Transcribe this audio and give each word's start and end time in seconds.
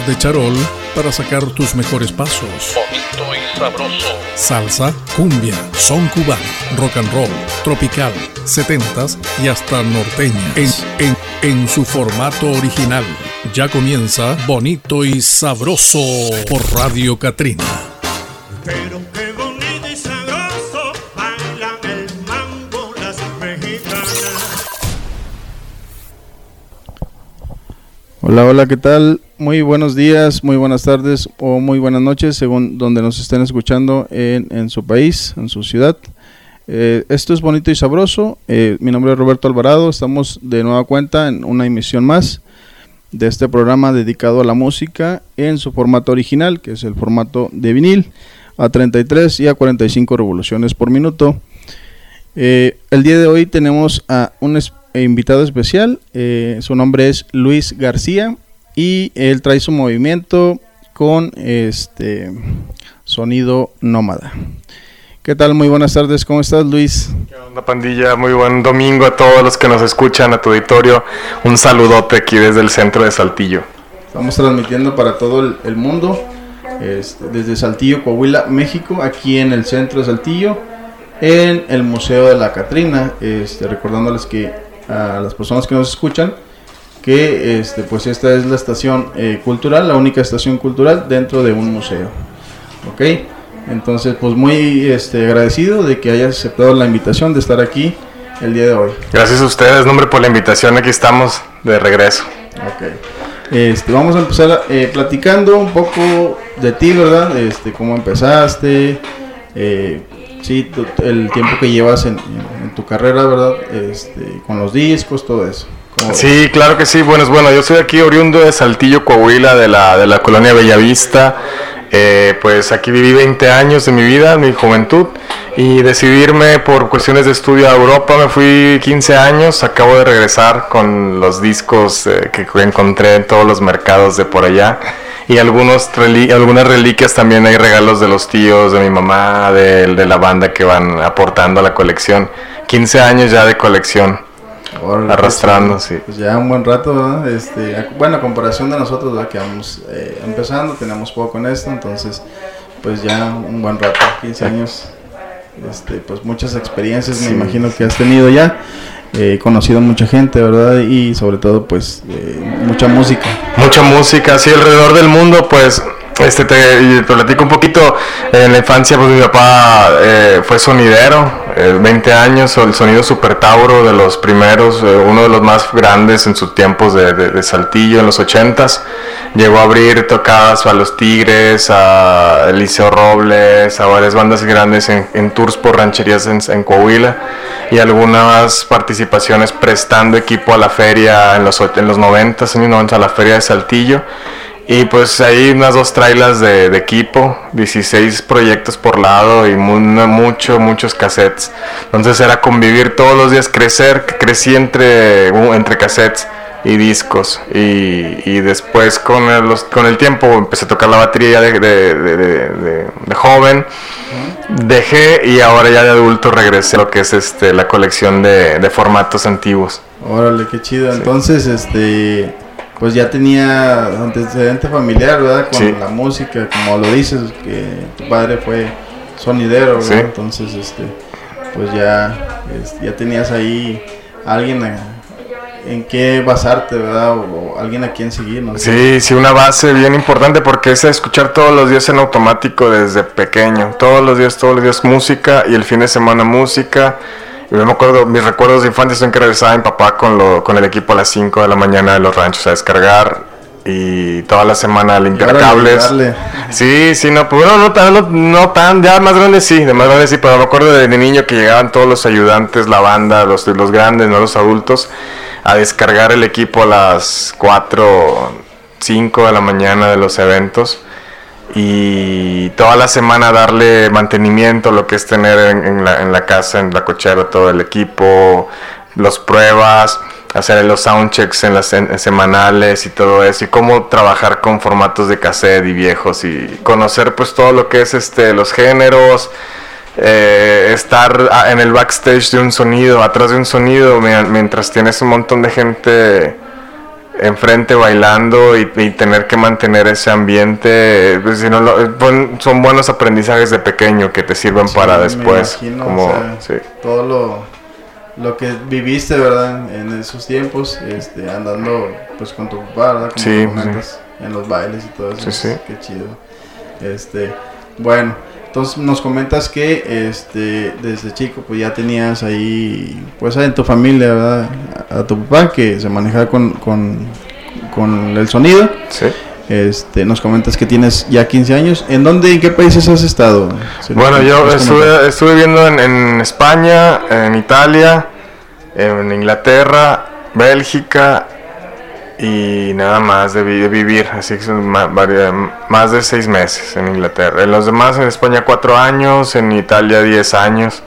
de 0.00 0.16
charol 0.18 0.54
para 0.94 1.12
sacar 1.12 1.44
tus 1.46 1.74
mejores 1.74 2.12
pasos. 2.12 2.74
Bonito 2.74 3.34
y 3.34 3.58
sabroso. 3.58 4.18
Salsa, 4.34 4.92
cumbia, 5.16 5.54
son 5.76 6.08
cubano, 6.08 6.42
rock 6.76 6.96
and 6.96 7.12
roll, 7.12 7.30
tropical, 7.64 8.12
setentas 8.44 9.18
y 9.42 9.48
hasta 9.48 9.82
norteña. 9.82 10.52
En, 10.56 10.70
en, 10.98 11.16
en 11.42 11.68
su 11.68 11.84
formato 11.84 12.50
original. 12.50 13.04
Ya 13.54 13.68
comienza 13.68 14.36
Bonito 14.46 15.04
y 15.04 15.20
Sabroso 15.20 15.98
por 16.48 16.62
Radio 16.74 17.18
Catrina. 17.18 17.64
Pero 18.64 19.00
qué 19.12 19.32
bonito 19.32 19.88
y 19.88 19.96
sabroso 19.96 20.92
bailan 21.14 21.76
el 21.82 22.06
mambo 22.26 22.94
las 23.00 23.16
mexicanas. 23.40 24.08
Hola, 28.22 28.44
hola, 28.44 28.66
¿qué 28.66 28.76
tal? 28.76 29.20
Muy 29.42 29.60
buenos 29.60 29.96
días, 29.96 30.44
muy 30.44 30.54
buenas 30.54 30.84
tardes 30.84 31.28
o 31.40 31.58
muy 31.58 31.80
buenas 31.80 32.00
noches, 32.00 32.36
según 32.36 32.78
donde 32.78 33.02
nos 33.02 33.18
estén 33.18 33.42
escuchando 33.42 34.06
en, 34.08 34.70
su 34.70 34.86
país, 34.86 35.34
en 35.36 35.48
su 35.48 35.64
ciudad. 35.64 35.96
Eh, 36.68 37.02
esto 37.08 37.34
es 37.34 37.40
bonito 37.40 37.68
y 37.72 37.74
sabroso. 37.74 38.38
Eh, 38.46 38.76
mi 38.78 38.92
nombre 38.92 39.10
es 39.10 39.18
Roberto 39.18 39.48
Alvarado. 39.48 39.90
Estamos 39.90 40.38
de 40.42 40.62
nueva 40.62 40.84
cuenta 40.84 41.26
en 41.26 41.42
una 41.42 41.66
emisión 41.66 42.04
más 42.04 42.40
de 43.10 43.26
este 43.26 43.48
programa 43.48 43.92
dedicado 43.92 44.40
a 44.40 44.44
la 44.44 44.54
música 44.54 45.22
en 45.36 45.58
su 45.58 45.72
formato 45.72 46.12
original, 46.12 46.60
que 46.60 46.74
es 46.74 46.84
el 46.84 46.94
formato 46.94 47.48
de 47.50 47.72
vinil, 47.72 48.12
a 48.56 48.68
33 48.68 49.40
y 49.40 49.48
a 49.48 49.54
45 49.54 50.16
revoluciones 50.16 50.72
por 50.72 50.88
minuto. 50.88 51.36
Eh, 52.36 52.78
el 52.92 53.02
día 53.02 53.18
de 53.18 53.26
hoy 53.26 53.46
tenemos 53.46 54.04
a 54.06 54.34
un 54.38 54.56
invitado 54.94 55.42
especial. 55.42 55.98
eh, 56.14 56.58
su 56.60 56.76
nombre 56.76 57.08
es 57.08 57.26
Luis 57.32 57.76
García 57.76 58.36
y 58.74 59.12
él 59.14 59.42
trae 59.42 59.60
su 59.60 59.72
movimiento 59.72 60.58
con 60.92 61.32
este 61.36 62.30
sonido 63.04 63.70
nómada. 63.80 64.32
¿Qué 65.22 65.36
tal? 65.36 65.54
Muy 65.54 65.68
buenas 65.68 65.94
tardes. 65.94 66.24
¿Cómo 66.24 66.40
estás, 66.40 66.66
Luis? 66.66 67.10
¿Qué 67.28 67.36
onda, 67.36 67.64
pandilla? 67.64 68.16
Muy 68.16 68.32
buen 68.32 68.62
domingo 68.62 69.06
a 69.06 69.16
todos 69.16 69.42
los 69.42 69.56
que 69.56 69.68
nos 69.68 69.80
escuchan, 69.80 70.32
a 70.32 70.40
tu 70.40 70.50
auditorio. 70.50 71.04
Un 71.44 71.56
saludote 71.56 72.16
aquí 72.16 72.36
desde 72.36 72.60
el 72.60 72.70
centro 72.70 73.04
de 73.04 73.10
Saltillo. 73.12 73.62
Estamos 74.06 74.34
transmitiendo 74.34 74.96
para 74.96 75.18
todo 75.18 75.40
el, 75.40 75.56
el 75.64 75.76
mundo, 75.76 76.20
este, 76.80 77.28
desde 77.28 77.54
Saltillo, 77.54 78.02
Coahuila, 78.02 78.46
México, 78.48 79.00
aquí 79.00 79.38
en 79.38 79.52
el 79.52 79.64
centro 79.64 80.00
de 80.00 80.06
Saltillo, 80.06 80.58
en 81.20 81.66
el 81.68 81.84
Museo 81.84 82.26
de 82.26 82.34
la 82.34 82.52
Catrina, 82.52 83.12
este, 83.20 83.68
recordándoles 83.68 84.26
que 84.26 84.52
a 84.88 85.20
las 85.20 85.34
personas 85.34 85.68
que 85.68 85.76
nos 85.76 85.88
escuchan, 85.90 86.34
que 87.02 87.58
este, 87.58 87.82
pues 87.82 88.06
esta 88.06 88.32
es 88.34 88.46
la 88.46 88.54
estación 88.56 89.08
eh, 89.16 89.40
cultural, 89.44 89.88
la 89.88 89.96
única 89.96 90.20
estación 90.20 90.56
cultural 90.58 91.06
dentro 91.08 91.42
de 91.42 91.52
un 91.52 91.72
museo. 91.72 92.08
¿Ok? 92.92 93.00
Entonces, 93.70 94.14
pues 94.20 94.34
muy 94.34 94.90
este, 94.90 95.24
agradecido 95.26 95.82
de 95.82 96.00
que 96.00 96.10
hayas 96.10 96.38
aceptado 96.38 96.74
la 96.74 96.84
invitación 96.86 97.32
de 97.34 97.40
estar 97.40 97.60
aquí 97.60 97.94
el 98.40 98.54
día 98.54 98.66
de 98.66 98.74
hoy. 98.74 98.90
Gracias 99.12 99.40
a 99.40 99.44
ustedes, 99.44 99.86
nombre 99.86 100.06
por 100.06 100.20
la 100.20 100.26
invitación. 100.28 100.76
Aquí 100.76 100.90
estamos 100.90 101.40
de 101.62 101.78
regreso. 101.78 102.24
Ok. 102.56 102.88
Este, 103.52 103.92
vamos 103.92 104.16
a 104.16 104.20
empezar 104.20 104.62
eh, 104.68 104.90
platicando 104.92 105.56
un 105.58 105.70
poco 105.72 106.38
de 106.60 106.72
ti, 106.72 106.92
¿verdad? 106.92 107.36
Este, 107.36 107.72
cómo 107.72 107.94
empezaste, 107.94 108.98
eh, 109.54 110.00
sí, 110.40 110.70
tu- 110.74 110.86
el 111.04 111.30
tiempo 111.32 111.52
que 111.60 111.70
llevas 111.70 112.06
en, 112.06 112.14
en- 112.18 112.62
en 112.64 112.74
tu 112.74 112.84
carrera, 112.86 113.24
¿verdad? 113.26 113.52
Este, 113.90 114.40
con 114.46 114.58
los 114.58 114.72
discos, 114.72 115.24
todo 115.26 115.46
eso. 115.46 115.66
¿Cómo 116.02 116.14
Sí, 116.14 116.50
claro 116.52 116.76
que 116.76 116.86
sí. 116.86 117.02
Bueno, 117.02 117.24
es 117.24 117.30
bueno. 117.30 117.50
Yo 117.52 117.62
soy 117.62 117.78
aquí 117.78 118.00
oriundo 118.00 118.40
de 118.40 118.52
Saltillo, 118.52 119.04
Coahuila, 119.04 119.54
de 119.54 119.68
la, 119.68 119.96
de 119.96 120.06
la 120.06 120.18
colonia 120.18 120.52
Bellavista. 120.52 121.36
Eh, 121.94 122.38
pues 122.40 122.72
aquí 122.72 122.90
viví 122.90 123.12
20 123.12 123.50
años 123.50 123.84
de 123.84 123.92
mi 123.92 124.02
vida, 124.02 124.38
mi 124.38 124.54
juventud, 124.54 125.08
y 125.58 125.82
decidirme 125.82 126.58
por 126.58 126.88
cuestiones 126.88 127.26
de 127.26 127.32
estudio 127.32 127.68
a 127.68 127.74
Europa. 127.74 128.16
Me 128.16 128.28
fui 128.28 128.80
15 128.82 129.16
años, 129.16 129.62
acabo 129.62 129.98
de 129.98 130.04
regresar 130.04 130.68
con 130.70 131.20
los 131.20 131.42
discos 131.42 132.06
eh, 132.06 132.30
que 132.32 132.46
encontré 132.62 133.16
en 133.16 133.26
todos 133.26 133.46
los 133.46 133.60
mercados 133.60 134.16
de 134.16 134.24
por 134.24 134.44
allá. 134.44 134.80
Y 135.28 135.38
algunos 135.38 135.90
algunas 135.96 136.66
reliquias 136.66 137.14
también 137.14 137.46
hay 137.46 137.56
regalos 137.58 138.00
de 138.00 138.08
los 138.08 138.26
tíos, 138.28 138.72
de 138.72 138.80
mi 138.80 138.90
mamá, 138.90 139.52
de, 139.52 139.94
de 139.94 140.06
la 140.06 140.16
banda 140.16 140.52
que 140.52 140.64
van 140.64 141.00
aportando 141.00 141.60
a 141.60 141.62
la 141.62 141.74
colección. 141.74 142.30
15 142.66 143.00
años 143.00 143.30
ya 143.30 143.44
de 143.44 143.56
colección. 143.58 144.31
Órale, 144.80 145.12
Arrastrando, 145.12 145.72
pues, 145.74 145.84
sí. 145.84 145.98
Pues 146.04 146.16
ya 146.16 146.38
un 146.38 146.48
buen 146.48 146.64
rato, 146.64 146.94
¿verdad? 146.94 147.28
Este, 147.28 147.76
a- 147.76 147.88
bueno, 147.98 148.16
a 148.16 148.20
comparación 148.20 148.70
de 148.70 148.78
nosotros, 148.78 149.12
¿verdad? 149.14 149.28
Que 149.28 149.38
vamos 149.38 149.82
eh, 149.90 150.20
empezando, 150.24 150.74
tenemos 150.74 151.12
poco 151.12 151.38
en 151.38 151.46
esto, 151.46 151.70
entonces, 151.70 152.22
pues 152.82 153.02
ya 153.02 153.34
un 153.34 153.60
buen 153.60 153.78
rato, 153.78 153.98
15 154.22 154.44
años, 154.46 154.84
este, 155.70 155.94
pues 155.98 156.24
muchas 156.24 156.54
experiencias 156.54 157.20
me 157.20 157.28
Sí. 157.28 157.34
imagino 157.34 157.68
que 157.76 157.84
has 157.84 157.96
tenido 157.96 158.28
ya, 158.30 158.56
eh, 159.12 159.38
conocido 159.42 159.78
a 159.78 159.82
mucha 159.82 160.06
gente, 160.06 160.40
¿verdad? 160.42 160.78
Y 160.78 161.14
sobre 161.14 161.36
todo, 161.36 161.66
pues, 161.66 162.02
eh, 162.08 162.40
mucha 162.66 162.88
música. 162.88 163.26
Mucha 163.58 163.82
música, 163.82 164.36
así 164.36 164.50
alrededor 164.50 164.94
del 164.94 165.08
mundo, 165.08 165.48
pues 165.50 165.82
este 166.18 166.44
te, 166.44 167.02
te 167.02 167.02
platico 167.14 167.42
un 167.44 167.48
poquito. 167.48 167.96
En 168.32 168.52
la 168.52 168.58
infancia, 168.58 168.96
pues 168.96 169.08
mi 169.10 169.20
papá 169.20 169.90
eh, 170.00 170.42
fue 170.44 170.58
sonidero, 170.58 171.30
eh, 171.56 171.76
20 171.80 172.12
años, 172.12 172.56
el 172.58 172.74
sonido 172.74 173.02
Super 173.02 173.36
Tauro 173.36 173.84
de 173.84 173.92
los 173.92 174.16
primeros, 174.18 174.82
eh, 174.82 174.86
uno 174.96 175.22
de 175.22 175.28
los 175.28 175.42
más 175.42 175.68
grandes 175.72 176.26
en 176.26 176.34
sus 176.36 176.54
tiempos 176.54 176.94
de, 176.94 177.12
de- 177.12 177.30
de 177.30 177.42
Saltillo 177.42 178.00
en 178.00 178.06
los 178.06 178.18
80s. 178.20 178.80
Llegó 179.34 179.58
a 179.58 179.62
abrir 179.62 180.06
tocadas 180.06 180.66
a 180.66 180.72
los 180.74 180.96
Tigres, 180.96 181.68
a 181.70 182.46
Eliseo 182.50 182.90
Robles, 182.90 183.80
a 183.80 183.86
varias 183.86 184.14
bandas 184.14 184.42
grandes 184.44 184.88
en, 184.90 185.08
en 185.14 185.30
tours 185.30 185.56
por 185.56 185.76
rancherías 185.78 186.26
en, 186.26 186.40
en 186.48 186.62
Coahuila 186.64 187.16
y 187.70 187.78
algunas 187.78 188.66
participaciones 188.66 189.50
prestando 189.52 190.18
equipo 190.18 190.52
a 190.52 190.58
la 190.58 190.68
feria 190.68 191.36
en 191.36 191.44
los, 191.44 191.58
en 191.76 191.88
los 191.88 191.96
90, 191.96 192.44
años 192.44 192.68
90, 192.68 192.96
a 192.96 192.98
la 192.98 193.08
feria 193.08 193.34
de 193.34 193.40
Saltillo. 193.40 194.02
Y 194.68 194.84
pues 194.84 195.20
ahí 195.20 195.50
unas 195.50 195.74
dos 195.74 195.92
trailas 195.92 196.38
de, 196.40 196.70
de 196.70 196.78
equipo, 196.78 197.36
16 197.52 198.22
proyectos 198.22 198.76
por 198.78 198.98
lado 198.98 199.46
y 199.48 199.56
mu- 199.56 199.80
mucho, 199.80 200.60
muchos 200.60 200.94
cassettes. 200.94 201.50
Entonces 201.86 202.20
era 202.20 202.40
convivir 202.40 202.94
todos 202.94 203.16
los 203.16 203.32
días, 203.32 203.48
crecer, 203.48 204.06
crecí 204.20 204.54
entre, 204.54 205.28
entre 205.28 205.76
cassettes 205.76 206.28
y 206.64 206.76
discos. 206.76 207.40
Y, 207.52 207.58
y 208.24 208.40
después 208.40 209.00
con 209.00 209.24
el, 209.24 209.46
los- 209.48 209.64
con 209.64 209.84
el 209.84 209.98
tiempo 209.98 210.26
empecé 210.28 210.64
a 210.64 210.68
tocar 210.68 210.88
la 210.88 210.98
batería 210.98 211.40
de, 211.40 211.58
de- 211.58 211.94
de- 211.96 212.48
de- 212.48 213.14
joven. 213.16 213.66
Dejé 214.48 215.22
y 215.26 215.40
ahora 215.40 215.70
ya 215.70 215.82
de 215.82 215.90
adulto 215.90 216.30
regresé 216.30 216.76
a 216.76 216.80
lo 216.80 216.90
que 216.90 217.00
es 217.00 217.12
este, 217.12 217.52
la 217.52 217.66
colección 217.68 218.22
de, 218.22 218.58
de 218.58 218.70
formatos 218.70 219.26
antiguos. 219.26 219.80
Órale, 220.08 220.46
qué 220.50 220.60
chido. 220.60 220.92
Entonces, 220.92 221.46
este, 221.46 222.34
pues 222.82 222.94
ya 222.94 223.08
tenía 223.08 223.86
antecedente 223.86 224.66
familiar, 224.66 225.22
¿verdad? 225.22 225.46
Con 225.52 225.60
Sí. 225.60 225.72
la 225.78 225.86
música, 225.86 226.48
como 226.50 226.78
lo 226.78 226.92
dices, 226.92 227.20
que 227.44 227.64
tu 227.96 228.08
padre 228.08 228.38
fue 228.38 228.66
sonidero, 229.16 229.74
¿verdad? 229.74 229.86
Sí. 229.88 229.94
Entonces, 229.94 230.52
este, 230.54 230.82
pues 231.54 231.72
ya, 231.72 232.42
este, 232.60 232.86
ya 232.86 232.96
tenías 232.96 233.30
ahí 233.30 233.80
alguien 234.26 234.64
a- 234.64 234.78
en 235.64 235.84
qué 235.84 236.24
basarte, 236.26 236.74
¿verdad? 236.74 237.18
O, 237.18 237.52
o 237.54 237.60
alguien 237.60 237.84
a 237.84 237.92
quien 237.92 238.10
seguir, 238.10 238.42
¿no? 238.42 238.58
Sí, 238.58 239.00
sí, 239.00 239.14
una 239.14 239.30
base 239.30 239.72
bien 239.74 239.94
importante 239.94 240.40
porque 240.40 240.72
es 240.72 240.82
escuchar 240.82 241.32
todos 241.32 241.54
los 241.54 241.70
días 241.70 241.88
en 241.88 242.00
automático 242.00 242.68
desde 242.68 243.04
pequeño. 243.04 243.76
Todos 243.78 244.04
los 244.04 244.18
días, 244.18 244.36
todos 244.36 244.56
los 244.56 244.64
días 244.64 244.82
música 244.82 245.44
y 245.48 245.54
el 245.54 245.62
fin 245.62 245.78
de 245.78 245.86
semana 245.86 246.24
música. 246.24 246.96
Yo 247.52 247.66
me 247.66 247.72
acuerdo, 247.72 248.06
mis 248.06 248.24
recuerdos 248.24 248.62
de 248.62 248.68
infancia 248.68 248.96
son 248.96 249.12
que 249.12 249.18
regresaba 249.18 249.54
mi 249.54 249.62
papá 249.62 249.94
con, 249.94 250.16
lo, 250.16 250.42
con 250.42 250.56
el 250.56 250.64
equipo 250.64 250.94
a 250.94 250.96
las 250.96 251.08
5 251.08 251.42
de 251.42 251.48
la 251.48 251.56
mañana 251.56 251.92
de 251.92 252.00
los 252.00 252.16
ranchos 252.16 252.46
a 252.46 252.50
descargar 252.50 253.24
y 253.66 254.22
toda 254.22 254.44
la 254.46 254.54
semana 254.54 254.98
limpiar 254.98 255.36
cables. 255.36 255.92
Sí, 256.48 256.94
sí, 256.94 257.10
no, 257.10 257.28
pues 257.28 257.44
bueno, 257.44 257.58
no 257.58 257.72
tan, 257.72 257.92
no, 257.92 258.08
no 258.08 258.50
tan, 258.52 258.82
ya 258.82 258.98
más 259.00 259.14
grande 259.14 259.42
sí, 259.42 259.66
de 259.66 259.74
más 259.74 259.86
grande 259.86 260.06
sí, 260.06 260.16
pero 260.16 260.38
me 260.38 260.44
acuerdo 260.44 260.72
de, 260.72 260.88
de 260.88 260.96
niño 260.96 261.26
que 261.26 261.34
llegaban 261.34 261.70
todos 261.70 261.86
los 261.86 262.06
ayudantes, 262.06 262.68
la 262.68 262.80
banda, 262.80 263.26
los, 263.26 263.46
los 263.46 263.70
grandes, 263.70 264.08
no 264.08 264.18
los 264.18 264.34
adultos, 264.34 264.88
a 265.44 265.54
descargar 265.56 266.10
el 266.10 266.24
equipo 266.24 266.62
a 266.62 266.66
las 266.66 267.34
4, 267.36 268.32
5 268.80 269.26
de 269.26 269.32
la 269.32 269.42
mañana 269.42 269.88
de 269.88 269.98
los 269.98 270.18
eventos 270.18 270.82
y 271.54 272.50
toda 272.50 272.76
la 272.76 272.88
semana 272.88 273.32
darle 273.32 273.90
mantenimiento, 273.90 274.70
lo 274.70 274.86
que 274.86 274.96
es 274.96 275.06
tener 275.06 275.38
en, 275.38 275.66
en 275.66 275.84
la, 275.84 276.00
en 276.00 276.12
la 276.12 276.24
casa, 276.24 276.60
en 276.60 276.72
la 276.72 276.84
cochera, 276.84 277.28
todo 277.28 277.50
el 277.50 277.60
equipo, 277.60 278.48
los 278.94 279.18
pruebas, 279.18 280.00
hacer 280.34 280.64
los 280.64 280.80
soundchecks 280.80 281.44
en 281.44 281.54
las 281.54 281.74
semanales 281.96 282.86
y 282.86 282.90
todo 282.90 283.22
eso, 283.22 283.44
y 283.44 283.48
cómo 283.48 283.86
trabajar 283.86 284.40
con 284.40 284.60
formatos 284.60 285.08
de 285.08 285.18
cassette 285.18 285.66
y 285.66 285.72
viejos, 285.72 286.24
y 286.24 286.60
conocer 286.62 287.14
pues 287.14 287.34
todo 287.34 287.52
lo 287.52 287.68
que 287.68 287.82
es 287.82 287.94
este 287.94 288.32
los 288.32 288.52
géneros, 288.52 289.30
eh, 289.98 290.70
estar 290.72 291.30
en 291.48 291.60
el 291.60 291.72
backstage 291.72 292.30
de 292.30 292.38
un 292.38 292.50
sonido, 292.50 293.02
atrás 293.02 293.30
de 293.30 293.36
un 293.36 293.44
sonido, 293.44 294.00
mientras 294.00 294.70
tienes 294.70 295.02
un 295.02 295.08
montón 295.08 295.42
de 295.42 295.50
gente 295.50 296.36
enfrente 297.20 297.74
bailando 297.74 298.56
y, 298.56 298.70
y 298.76 298.90
tener 298.90 299.26
que 299.26 299.36
mantener 299.36 299.86
ese 299.88 300.10
ambiente, 300.10 301.20
pues, 301.22 301.38
si 301.40 301.50
no 301.50 301.60
lo- 301.60 301.80
eh, 301.84 302.30
son 302.38 302.62
buenos 302.62 302.88
aprendizajes 302.88 303.50
de 303.50 303.58
pequeño 303.58 304.12
que 304.12 304.22
te 304.22 304.34
sirven 304.34 304.66
Sí, 304.68 304.74
para 304.76 304.96
me 304.96 305.02
después. 305.04 305.58
imagino, 305.62 305.84
como, 305.84 306.06
o 306.06 306.10
sea, 306.10 306.36
sí. 306.40 306.54
todo 306.82 307.02
lo, 307.02 307.44
lo 308.16 308.36
que 308.36 308.52
viviste, 308.68 309.16
¿verdad? 309.18 309.74
En 309.74 309.98
esos 310.00 310.26
tiempos, 310.26 310.78
este, 310.88 311.30
andando 311.30 311.94
pues 312.18 312.32
con 312.32 312.48
tu 312.48 312.58
papá, 312.66 312.92
¿verdad? 312.94 313.10
Como 313.12 313.24
Sí, 313.24 313.46
comentas, 313.46 314.00
en 314.20 314.32
los 314.32 314.48
bailes 314.48 314.84
y 314.84 314.88
todo 314.88 315.12
eso. 315.12 315.60
Qué 315.66 315.78
chido. 315.80 316.06
Este, 316.80 317.32
bueno, 317.78 318.14
entonces 318.52 318.76
nos 318.76 319.00
comentas 319.00 319.48
que 319.48 320.10
este, 320.10 320.74
desde 320.82 321.14
chico 321.14 321.42
pues 321.48 321.58
ya 321.58 321.72
tenías 321.72 322.22
ahí, 322.22 323.02
pues 323.18 323.34
en 323.36 323.54
tu 323.54 323.64
familia, 323.64 324.12
¿verdad? 324.12 324.50
A, 324.90 324.98
a 324.98 325.06
tu 325.06 325.18
papá 325.24 325.50
que 325.50 325.80
se 325.80 325.88
manejaba 325.88 326.26
con, 326.26 326.50
con, 326.50 326.98
con 327.74 328.14
el 328.14 328.28
sonido. 328.28 328.68
Sí. 328.90 329.06
Este, 329.48 330.04
nos 330.04 330.20
comentas 330.20 330.58
que 330.58 330.66
tienes 330.66 331.06
ya 331.08 331.26
15 331.26 331.54
años. 331.54 331.86
¿En 331.88 332.04
dónde, 332.04 332.30
en 332.30 332.40
qué 332.42 332.50
países 332.50 332.86
has 332.90 333.02
estado? 333.02 333.48
Si 333.80 333.94
Bueno, 333.94 334.18
nos 334.18 334.26
yo 334.26 334.48
estuve, 334.54 335.08
estuve 335.08 335.30
viviendo 335.30 335.66
en, 335.66 335.80
en 335.80 336.20
España, 336.20 337.00
en 337.08 337.34
Italia, 337.36 338.06
en 338.76 339.12
Inglaterra, 339.12 340.28
Bélgica 340.34 341.26
y 342.22 342.72
nada 342.74 343.00
más 343.00 343.34
de, 343.34 343.42
vi- 343.42 343.58
de 343.60 343.68
vivir, 343.68 344.06
así 344.12 344.36
que 344.36 344.42
son 344.42 344.64
más 344.66 345.90
de 345.90 346.02
seis 346.02 346.28
meses 346.28 346.76
en 346.76 346.86
Inglaterra. 346.88 347.42
En 347.42 347.50
los 347.50 347.66
demás, 347.66 347.96
en 347.98 348.04
España 348.04 348.44
cuatro 348.44 348.76
años, 348.78 349.34
en 349.34 349.50
Italia 349.52 350.02
diez 350.02 350.32
años. 350.32 350.82